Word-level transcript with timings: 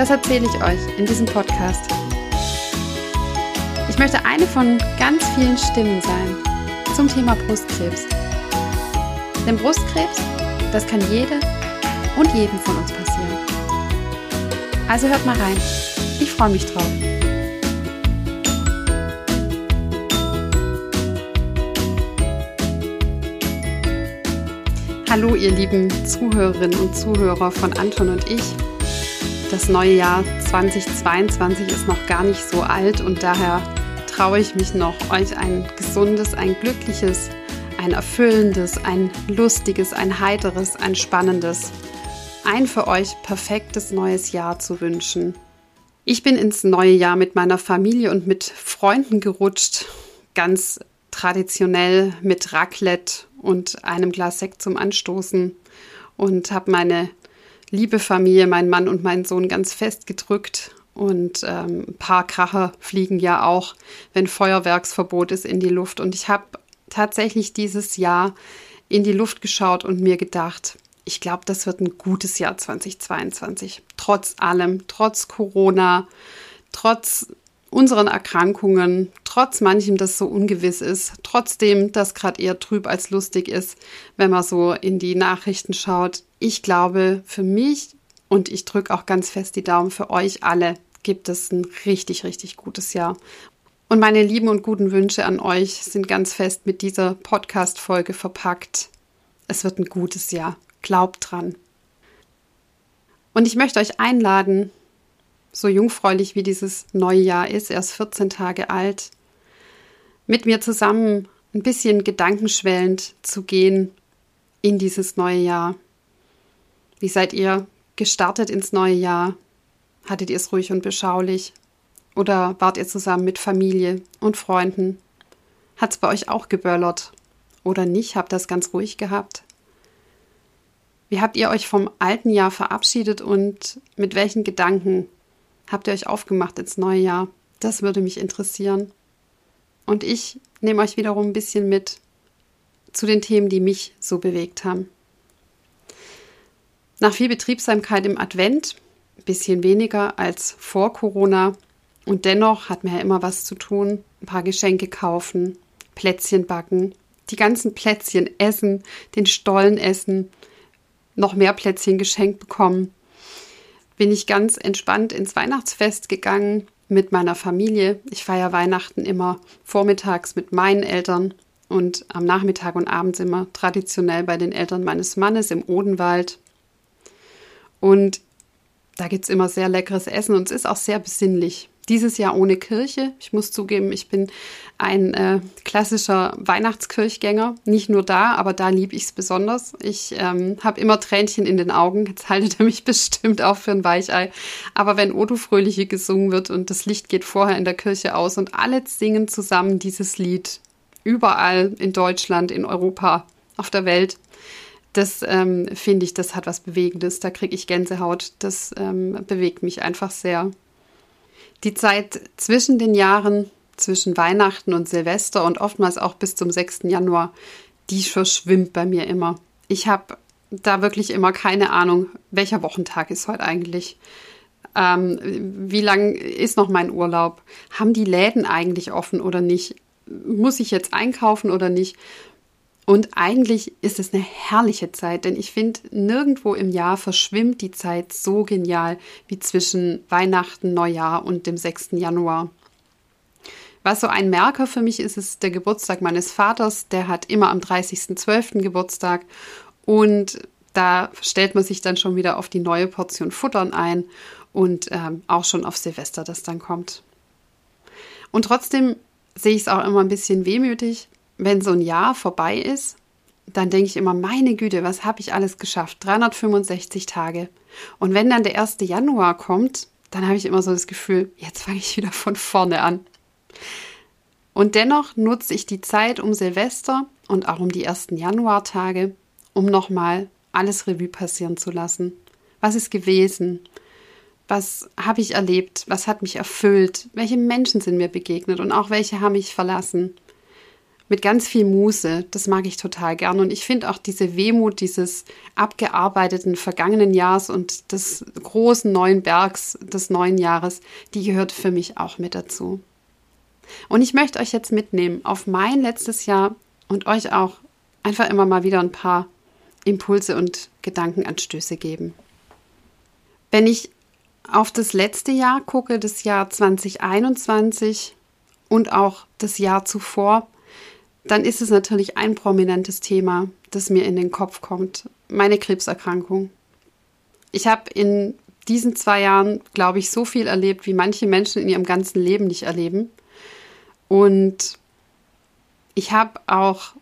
das 0.00 0.08
erzähle 0.08 0.46
ich 0.46 0.64
euch 0.64 0.98
in 0.98 1.04
diesem 1.04 1.26
Podcast. 1.26 1.90
Ich 3.90 3.98
möchte 3.98 4.24
eine 4.24 4.46
von 4.46 4.78
ganz 4.98 5.22
vielen 5.34 5.58
Stimmen 5.58 6.00
sein 6.00 6.36
zum 6.96 7.06
Thema 7.06 7.36
Brustkrebs. 7.46 8.06
Denn 9.46 9.58
Brustkrebs, 9.58 10.16
das 10.72 10.86
kann 10.86 11.02
jede 11.10 11.38
und 12.16 12.34
jedem 12.34 12.58
von 12.60 12.78
uns 12.78 12.90
passieren. 12.90 13.36
Also 14.88 15.06
hört 15.06 15.26
mal 15.26 15.36
rein. 15.36 15.58
Ich 16.18 16.30
freue 16.30 16.48
mich 16.48 16.64
drauf. 16.64 16.82
Hallo 25.10 25.34
ihr 25.34 25.50
lieben 25.50 25.90
Zuhörerinnen 26.06 26.80
und 26.80 26.96
Zuhörer 26.96 27.50
von 27.50 27.74
Anton 27.74 28.08
und 28.08 28.30
ich. 28.30 28.54
Das 29.50 29.68
neue 29.68 29.94
Jahr 29.94 30.24
2022 30.48 31.66
ist 31.66 31.88
noch 31.88 32.06
gar 32.06 32.22
nicht 32.22 32.40
so 32.40 32.62
alt 32.62 33.00
und 33.00 33.24
daher 33.24 33.60
traue 34.06 34.38
ich 34.38 34.54
mich 34.54 34.74
noch, 34.74 34.94
euch 35.10 35.36
ein 35.36 35.68
gesundes, 35.76 36.34
ein 36.34 36.54
glückliches, 36.60 37.30
ein 37.76 37.90
erfüllendes, 37.90 38.78
ein 38.84 39.10
lustiges, 39.26 39.92
ein 39.92 40.20
heiteres, 40.20 40.76
ein 40.76 40.94
spannendes, 40.94 41.72
ein 42.44 42.68
für 42.68 42.86
euch 42.86 43.20
perfektes 43.24 43.90
neues 43.90 44.30
Jahr 44.30 44.60
zu 44.60 44.80
wünschen. 44.80 45.34
Ich 46.04 46.22
bin 46.22 46.36
ins 46.36 46.62
neue 46.62 46.92
Jahr 46.92 47.16
mit 47.16 47.34
meiner 47.34 47.58
Familie 47.58 48.12
und 48.12 48.28
mit 48.28 48.44
Freunden 48.44 49.18
gerutscht, 49.18 49.86
ganz 50.36 50.78
traditionell 51.10 52.12
mit 52.22 52.52
Raclette 52.52 53.24
und 53.36 53.84
einem 53.84 54.12
Glas 54.12 54.38
Sekt 54.38 54.62
zum 54.62 54.76
Anstoßen 54.76 55.56
und 56.16 56.52
habe 56.52 56.70
meine 56.70 57.10
liebe 57.70 57.98
Familie, 57.98 58.46
mein 58.46 58.68
Mann 58.68 58.88
und 58.88 59.02
mein 59.02 59.24
Sohn 59.24 59.48
ganz 59.48 59.72
fest 59.72 60.06
gedrückt. 60.06 60.72
Und 60.94 61.44
ähm, 61.44 61.84
ein 61.88 61.96
paar 61.98 62.26
Kracher 62.26 62.72
fliegen 62.78 63.18
ja 63.18 63.44
auch, 63.44 63.74
wenn 64.12 64.26
Feuerwerksverbot 64.26 65.32
ist, 65.32 65.46
in 65.46 65.60
die 65.60 65.68
Luft. 65.68 66.00
Und 66.00 66.14
ich 66.14 66.28
habe 66.28 66.44
tatsächlich 66.90 67.52
dieses 67.52 67.96
Jahr 67.96 68.34
in 68.88 69.04
die 69.04 69.12
Luft 69.12 69.40
geschaut 69.40 69.84
und 69.84 70.00
mir 70.00 70.16
gedacht, 70.16 70.78
ich 71.04 71.20
glaube, 71.20 71.42
das 71.46 71.66
wird 71.66 71.80
ein 71.80 71.96
gutes 71.96 72.38
Jahr 72.38 72.58
2022. 72.58 73.82
Trotz 73.96 74.34
allem, 74.38 74.86
trotz 74.88 75.28
Corona, 75.28 76.08
trotz 76.72 77.28
unseren 77.70 78.08
Erkrankungen, 78.08 79.12
trotz 79.24 79.60
manchem, 79.60 79.96
das 79.96 80.18
so 80.18 80.26
ungewiss 80.26 80.80
ist, 80.80 81.14
trotzdem 81.22 81.92
das 81.92 82.14
gerade 82.14 82.42
eher 82.42 82.58
trüb 82.58 82.86
als 82.86 83.10
lustig 83.10 83.48
ist, 83.48 83.78
wenn 84.16 84.30
man 84.30 84.42
so 84.42 84.72
in 84.72 84.98
die 84.98 85.14
Nachrichten 85.14 85.72
schaut. 85.72 86.24
Ich 86.40 86.62
glaube, 86.62 87.22
für 87.24 87.44
mich 87.44 87.94
und 88.28 88.48
ich 88.48 88.64
drücke 88.64 88.92
auch 88.92 89.06
ganz 89.06 89.30
fest 89.30 89.56
die 89.56 89.64
Daumen 89.64 89.90
für 89.90 90.10
euch 90.10 90.42
alle, 90.42 90.74
gibt 91.02 91.28
es 91.28 91.52
ein 91.52 91.66
richtig, 91.86 92.24
richtig 92.24 92.56
gutes 92.56 92.92
Jahr. 92.92 93.16
Und 93.88 93.98
meine 93.98 94.22
lieben 94.22 94.48
und 94.48 94.62
guten 94.62 94.92
Wünsche 94.92 95.24
an 95.24 95.40
euch 95.40 95.82
sind 95.82 96.06
ganz 96.06 96.32
fest 96.32 96.64
mit 96.64 96.82
dieser 96.82 97.14
Podcast-Folge 97.14 98.12
verpackt. 98.12 98.88
Es 99.48 99.64
wird 99.64 99.78
ein 99.78 99.86
gutes 99.86 100.30
Jahr. 100.30 100.56
Glaubt 100.82 101.30
dran. 101.30 101.56
Und 103.34 103.46
ich 103.46 103.56
möchte 103.56 103.80
euch 103.80 103.98
einladen, 103.98 104.70
so 105.52 105.68
jungfräulich 105.68 106.34
wie 106.34 106.42
dieses 106.42 106.86
neue 106.92 107.20
Jahr 107.20 107.50
ist, 107.50 107.70
erst 107.70 107.92
14 107.92 108.30
Tage 108.30 108.70
alt, 108.70 109.10
mit 110.26 110.46
mir 110.46 110.60
zusammen 110.60 111.28
ein 111.54 111.62
bisschen 111.62 112.04
gedankenschwellend 112.04 113.14
zu 113.22 113.42
gehen 113.42 113.90
in 114.62 114.78
dieses 114.78 115.16
neue 115.16 115.38
Jahr. 115.38 115.74
Wie 117.00 117.08
seid 117.08 117.32
ihr 117.32 117.66
gestartet 117.96 118.50
ins 118.50 118.72
neue 118.72 118.94
Jahr? 118.94 119.36
Hattet 120.04 120.30
ihr 120.30 120.36
es 120.36 120.52
ruhig 120.52 120.70
und 120.70 120.82
beschaulich? 120.82 121.52
Oder 122.14 122.56
wart 122.58 122.76
ihr 122.76 122.86
zusammen 122.86 123.24
mit 123.24 123.38
Familie 123.38 124.02
und 124.20 124.36
Freunden? 124.36 124.98
Hat 125.76 125.92
es 125.92 125.98
bei 125.98 126.08
euch 126.08 126.28
auch 126.28 126.48
geböllert? 126.48 127.12
Oder 127.64 127.86
nicht? 127.86 128.16
Habt 128.16 128.32
ihr 128.32 128.36
es 128.36 128.48
ganz 128.48 128.72
ruhig 128.72 128.98
gehabt? 128.98 129.42
Wie 131.08 131.20
habt 131.20 131.36
ihr 131.36 131.50
euch 131.50 131.66
vom 131.66 131.90
alten 131.98 132.30
Jahr 132.30 132.50
verabschiedet 132.50 133.20
und 133.20 133.80
mit 133.96 134.14
welchen 134.14 134.44
Gedanken 134.44 135.08
habt 135.70 135.86
ihr 135.86 135.94
euch 135.94 136.06
aufgemacht 136.06 136.58
ins 136.58 136.76
neue 136.76 137.00
Jahr? 137.00 137.28
Das 137.60 137.82
würde 137.82 138.00
mich 138.00 138.18
interessieren. 138.18 138.90
Und 139.86 140.04
ich 140.04 140.40
nehme 140.60 140.82
euch 140.82 140.96
wiederum 140.96 141.28
ein 141.28 141.32
bisschen 141.32 141.68
mit 141.68 141.98
zu 142.92 143.06
den 143.06 143.22
Themen, 143.22 143.48
die 143.48 143.60
mich 143.60 143.94
so 144.00 144.18
bewegt 144.18 144.64
haben. 144.64 144.88
Nach 146.98 147.14
viel 147.14 147.28
Betriebsamkeit 147.28 148.04
im 148.04 148.18
Advent, 148.18 148.76
ein 149.18 149.24
bisschen 149.24 149.62
weniger 149.62 150.18
als 150.18 150.54
vor 150.58 150.92
Corona, 150.92 151.54
und 152.06 152.24
dennoch 152.24 152.68
hat 152.68 152.82
man 152.82 152.94
ja 152.94 153.00
immer 153.00 153.22
was 153.22 153.44
zu 153.44 153.54
tun. 153.54 154.02
Ein 154.20 154.26
paar 154.26 154.42
Geschenke 154.42 154.88
kaufen, 154.88 155.56
Plätzchen 155.94 156.46
backen, 156.46 156.94
die 157.28 157.36
ganzen 157.36 157.74
Plätzchen 157.74 158.28
essen, 158.38 158.82
den 159.16 159.26
Stollen 159.26 159.78
essen, 159.78 160.30
noch 161.14 161.34
mehr 161.34 161.52
Plätzchen 161.52 161.98
geschenkt 161.98 162.40
bekommen 162.40 162.92
bin 164.00 164.12
ich 164.12 164.26
ganz 164.26 164.56
entspannt 164.56 165.12
ins 165.12 165.36
Weihnachtsfest 165.36 166.08
gegangen 166.08 166.66
mit 166.88 167.12
meiner 167.12 167.34
Familie. 167.34 168.00
Ich 168.10 168.24
feiere 168.24 168.50
Weihnachten 168.50 169.04
immer 169.04 169.38
vormittags 169.62 170.36
mit 170.36 170.52
meinen 170.52 170.82
Eltern 170.82 171.34
und 171.68 172.06
am 172.08 172.24
Nachmittag 172.24 172.76
und 172.76 172.88
abends 172.88 173.20
immer 173.20 173.46
traditionell 173.52 174.22
bei 174.22 174.38
den 174.38 174.52
Eltern 174.52 174.84
meines 174.84 175.18
Mannes 175.18 175.50
im 175.50 175.62
Odenwald. 175.66 176.38
Und 177.80 178.22
da 178.96 179.06
gibt 179.06 179.24
es 179.24 179.28
immer 179.28 179.50
sehr 179.50 179.68
leckeres 179.68 180.06
Essen 180.06 180.34
und 180.34 180.50
es 180.50 180.56
ist 180.56 180.66
auch 180.66 180.76
sehr 180.76 180.98
besinnlich. 180.98 181.68
Dieses 181.90 182.18
Jahr 182.18 182.36
ohne 182.36 182.56
Kirche. 182.56 183.14
Ich 183.18 183.32
muss 183.32 183.50
zugeben, 183.50 183.90
ich 183.90 184.08
bin 184.08 184.30
ein 184.78 185.12
äh, 185.12 185.40
klassischer 185.64 186.36
Weihnachtskirchgänger. 186.38 187.56
Nicht 187.64 187.90
nur 187.90 188.04
da, 188.04 188.36
aber 188.36 188.52
da 188.52 188.68
liebe 188.68 188.94
ich 188.94 189.02
es 189.02 189.12
besonders. 189.12 189.72
Ich 189.82 190.14
ähm, 190.16 190.56
habe 190.62 190.80
immer 190.80 191.00
Tränchen 191.00 191.46
in 191.46 191.56
den 191.56 191.72
Augen. 191.72 192.06
Jetzt 192.06 192.28
haltet 192.28 192.60
er 192.60 192.64
mich 192.64 192.84
bestimmt 192.84 193.42
auch 193.42 193.56
für 193.56 193.72
ein 193.72 193.82
Weichei. 193.82 194.30
Aber 194.72 194.96
wenn 194.96 195.10
Odo 195.10 195.34
Fröhliche 195.34 195.86
gesungen 195.86 196.30
wird 196.30 196.48
und 196.48 196.70
das 196.70 196.86
Licht 196.86 197.08
geht 197.08 197.24
vorher 197.24 197.58
in 197.58 197.64
der 197.64 197.74
Kirche 197.74 198.14
aus 198.14 198.38
und 198.38 198.54
alle 198.54 198.82
singen 198.86 199.26
zusammen 199.26 199.80
dieses 199.80 200.16
Lied, 200.16 200.60
überall 201.02 201.74
in 201.80 201.92
Deutschland, 201.92 202.52
in 202.52 202.64
Europa, 202.64 203.26
auf 203.56 203.68
der 203.68 203.84
Welt, 203.84 204.16
das 204.92 205.24
ähm, 205.26 205.68
finde 205.74 206.04
ich, 206.06 206.14
das 206.14 206.36
hat 206.36 206.46
was 206.46 206.60
Bewegendes. 206.60 207.18
Da 207.18 207.30
kriege 207.30 207.54
ich 207.54 207.66
Gänsehaut. 207.66 208.32
Das 208.38 208.72
ähm, 208.76 209.24
bewegt 209.26 209.64
mich 209.64 209.82
einfach 209.82 210.12
sehr. 210.12 210.52
Die 211.64 211.74
Zeit 211.74 212.20
zwischen 212.36 212.78
den 212.78 212.94
Jahren, 212.94 213.50
zwischen 213.76 214.16
Weihnachten 214.16 214.74
und 214.74 214.88
Silvester 214.88 215.44
und 215.44 215.58
oftmals 215.58 215.98
auch 215.98 216.14
bis 216.14 216.34
zum 216.34 216.50
6. 216.50 216.80
Januar, 216.84 217.32
die 217.90 218.02
verschwimmt 218.02 218.72
bei 218.72 218.86
mir 218.86 219.06
immer. 219.06 219.36
Ich 219.68 219.88
habe 219.88 220.16
da 220.50 220.82
wirklich 220.82 221.10
immer 221.10 221.32
keine 221.32 221.70
Ahnung, 221.70 222.06
welcher 222.30 222.62
Wochentag 222.62 223.10
ist 223.10 223.28
heute 223.28 223.42
eigentlich. 223.42 223.98
Ähm, 224.74 225.18
wie 225.68 225.80
lang 225.80 226.14
ist 226.14 226.56
noch 226.56 226.68
mein 226.68 226.90
Urlaub? 226.90 227.42
Haben 227.70 227.92
die 227.92 228.04
Läden 228.04 228.46
eigentlich 228.46 228.92
offen 228.92 229.20
oder 229.20 229.40
nicht? 229.40 229.76
Muss 230.06 230.60
ich 230.60 230.70
jetzt 230.70 230.92
einkaufen 230.94 231.50
oder 231.50 231.68
nicht? 231.68 231.96
Und 232.90 233.10
eigentlich 233.14 233.72
ist 233.82 234.00
es 234.00 234.12
eine 234.12 234.20
herrliche 234.24 234.90
Zeit, 234.90 235.24
denn 235.24 235.36
ich 235.36 235.52
finde, 235.52 235.78
nirgendwo 235.92 236.54
im 236.54 236.70
Jahr 236.70 236.96
verschwimmt 236.96 237.60
die 237.60 237.70
Zeit 237.70 238.12
so 238.12 238.42
genial 238.42 238.98
wie 239.28 239.38
zwischen 239.38 240.02
Weihnachten, 240.08 240.74
Neujahr 240.74 241.24
und 241.24 241.46
dem 241.46 241.56
6. 241.56 241.90
Januar. 241.92 242.50
Was 243.84 244.00
so 244.00 244.08
ein 244.08 244.28
Merker 244.28 244.66
für 244.66 244.82
mich 244.82 244.98
ist, 244.98 245.16
ist 245.16 245.44
der 245.44 245.52
Geburtstag 245.52 246.02
meines 246.02 246.32
Vaters. 246.32 246.88
Der 246.88 247.06
hat 247.06 247.26
immer 247.26 247.50
am 247.50 247.60
30.12. 247.60 248.60
Geburtstag 248.60 249.24
und 249.86 250.40
da 250.72 251.12
stellt 251.22 251.54
man 251.54 251.62
sich 251.62 251.82
dann 251.82 251.96
schon 251.96 252.16
wieder 252.16 252.38
auf 252.38 252.48
die 252.48 252.58
neue 252.58 252.88
Portion 252.88 253.30
Futtern 253.30 253.72
ein 253.72 254.02
und 254.52 254.88
ähm, 254.90 255.22
auch 255.28 255.44
schon 255.44 255.64
auf 255.64 255.76
Silvester, 255.76 256.24
das 256.24 256.42
dann 256.42 256.58
kommt. 256.58 257.04
Und 258.32 258.46
trotzdem 258.46 258.96
sehe 259.36 259.54
ich 259.54 259.62
es 259.62 259.68
auch 259.68 259.84
immer 259.84 260.00
ein 260.00 260.08
bisschen 260.08 260.44
wehmütig, 260.44 261.06
wenn 261.44 261.60
so 261.60 261.70
ein 261.70 261.80
Jahr 261.80 262.14
vorbei 262.14 262.58
ist, 262.58 262.96
dann 263.46 263.70
denke 263.70 263.86
ich 263.86 263.96
immer, 263.96 264.14
meine 264.14 264.54
Güte, 264.54 264.84
was 264.84 265.04
habe 265.04 265.20
ich 265.20 265.34
alles 265.34 265.58
geschafft? 265.58 266.04
365 266.04 267.06
Tage. 267.06 267.48
Und 267.98 268.14
wenn 268.14 268.30
dann 268.30 268.42
der 268.42 268.60
1. 268.60 268.76
Januar 268.82 269.36
kommt, 269.36 269.88
dann 270.10 270.26
habe 270.26 270.36
ich 270.36 270.46
immer 270.46 270.62
so 270.62 270.70
das 270.70 270.86
Gefühl, 270.86 271.32
jetzt 271.36 271.62
fange 271.62 271.78
ich 271.78 271.96
wieder 271.96 272.12
von 272.12 272.36
vorne 272.36 272.82
an. 272.82 273.00
Und 274.52 274.74
dennoch 274.74 275.16
nutze 275.16 275.54
ich 275.54 275.66
die 275.66 275.80
Zeit 275.80 276.20
um 276.20 276.34
Silvester 276.34 277.06
und 277.28 277.48
auch 277.48 277.60
um 277.60 277.70
die 277.70 277.84
ersten 277.84 278.16
Januartage, 278.16 279.14
um 279.52 279.66
nochmal 279.66 280.28
alles 280.52 280.86
Revue 280.86 281.08
passieren 281.08 281.56
zu 281.56 281.70
lassen. 281.70 282.12
Was 282.60 282.74
ist 282.74 282.90
gewesen? 282.90 283.60
Was 284.48 284.90
habe 285.00 285.20
ich 285.20 285.34
erlebt? 285.34 285.84
Was 285.86 286.06
hat 286.08 286.22
mich 286.22 286.36
erfüllt? 286.36 287.08
Welche 287.12 287.36
Menschen 287.36 287.80
sind 287.80 287.96
mir 287.96 288.08
begegnet 288.08 288.58
und 288.58 288.72
auch 288.72 288.90
welche 288.90 289.20
haben 289.20 289.32
mich 289.32 289.54
verlassen? 289.54 290.16
Mit 291.10 291.22
ganz 291.22 291.48
viel 291.48 291.64
Muße, 291.64 292.24
das 292.30 292.46
mag 292.46 292.68
ich 292.68 292.76
total 292.76 293.16
gern. 293.16 293.40
Und 293.40 293.52
ich 293.52 293.64
finde 293.64 293.90
auch 293.90 293.98
diese 293.98 294.36
Wehmut 294.36 294.80
dieses 294.80 295.24
abgearbeiteten 295.56 296.54
vergangenen 296.54 297.12
Jahres 297.12 297.50
und 297.50 297.90
des 297.90 298.24
großen 298.40 298.92
neuen 298.92 299.20
Bergs 299.20 299.76
des 299.82 300.08
neuen 300.08 300.38
Jahres, 300.38 300.80
die 301.12 301.24
gehört 301.24 301.50
für 301.50 301.72
mich 301.72 301.98
auch 301.98 302.18
mit 302.18 302.36
dazu. 302.36 302.78
Und 303.88 304.02
ich 304.02 304.14
möchte 304.14 304.38
euch 304.38 304.52
jetzt 304.52 304.70
mitnehmen 304.70 305.24
auf 305.24 305.48
mein 305.48 305.82
letztes 305.82 306.26
Jahr 306.26 306.54
und 306.86 307.06
euch 307.06 307.32
auch 307.32 307.56
einfach 308.04 308.30
immer 308.30 308.46
mal 308.46 308.62
wieder 308.62 308.78
ein 308.78 308.92
paar 308.92 309.26
Impulse 309.84 310.36
und 310.36 310.68
Gedankenanstöße 310.82 311.76
geben. 311.76 312.14
Wenn 313.50 313.66
ich 313.66 313.90
auf 314.48 314.70
das 314.70 314.92
letzte 314.92 315.32
Jahr 315.32 315.60
gucke, 315.60 315.98
das 315.98 316.22
Jahr 316.22 316.50
2021 316.50 318.14
und 318.68 318.92
auch 318.92 319.26
das 319.38 319.58
Jahr 319.58 319.84
zuvor, 319.84 320.46
dann 321.24 321.44
ist 321.44 321.60
es 321.60 321.70
natürlich 321.70 322.16
ein 322.16 322.34
prominentes 322.34 323.00
Thema, 323.00 323.48
das 323.70 323.90
mir 323.90 324.04
in 324.04 324.16
den 324.16 324.30
Kopf 324.30 324.60
kommt, 324.60 325.08
meine 325.28 325.58
Krebserkrankung. 325.58 326.50
Ich 327.52 327.66
habe 327.66 327.90
in 327.92 328.34
diesen 328.68 328.96
zwei 328.96 329.20
Jahren, 329.22 329.60
glaube 329.74 329.98
ich, 329.98 330.10
so 330.10 330.24
viel 330.24 330.46
erlebt, 330.46 330.86
wie 330.86 330.94
manche 330.94 331.26
Menschen 331.26 331.62
in 331.62 331.68
ihrem 331.68 331.84
ganzen 331.84 332.20
Leben 332.20 332.46
nicht 332.46 332.62
erleben. 332.62 333.10
Und 334.08 334.78
ich 335.94 336.12
habe 336.12 336.40
auch 336.46 336.92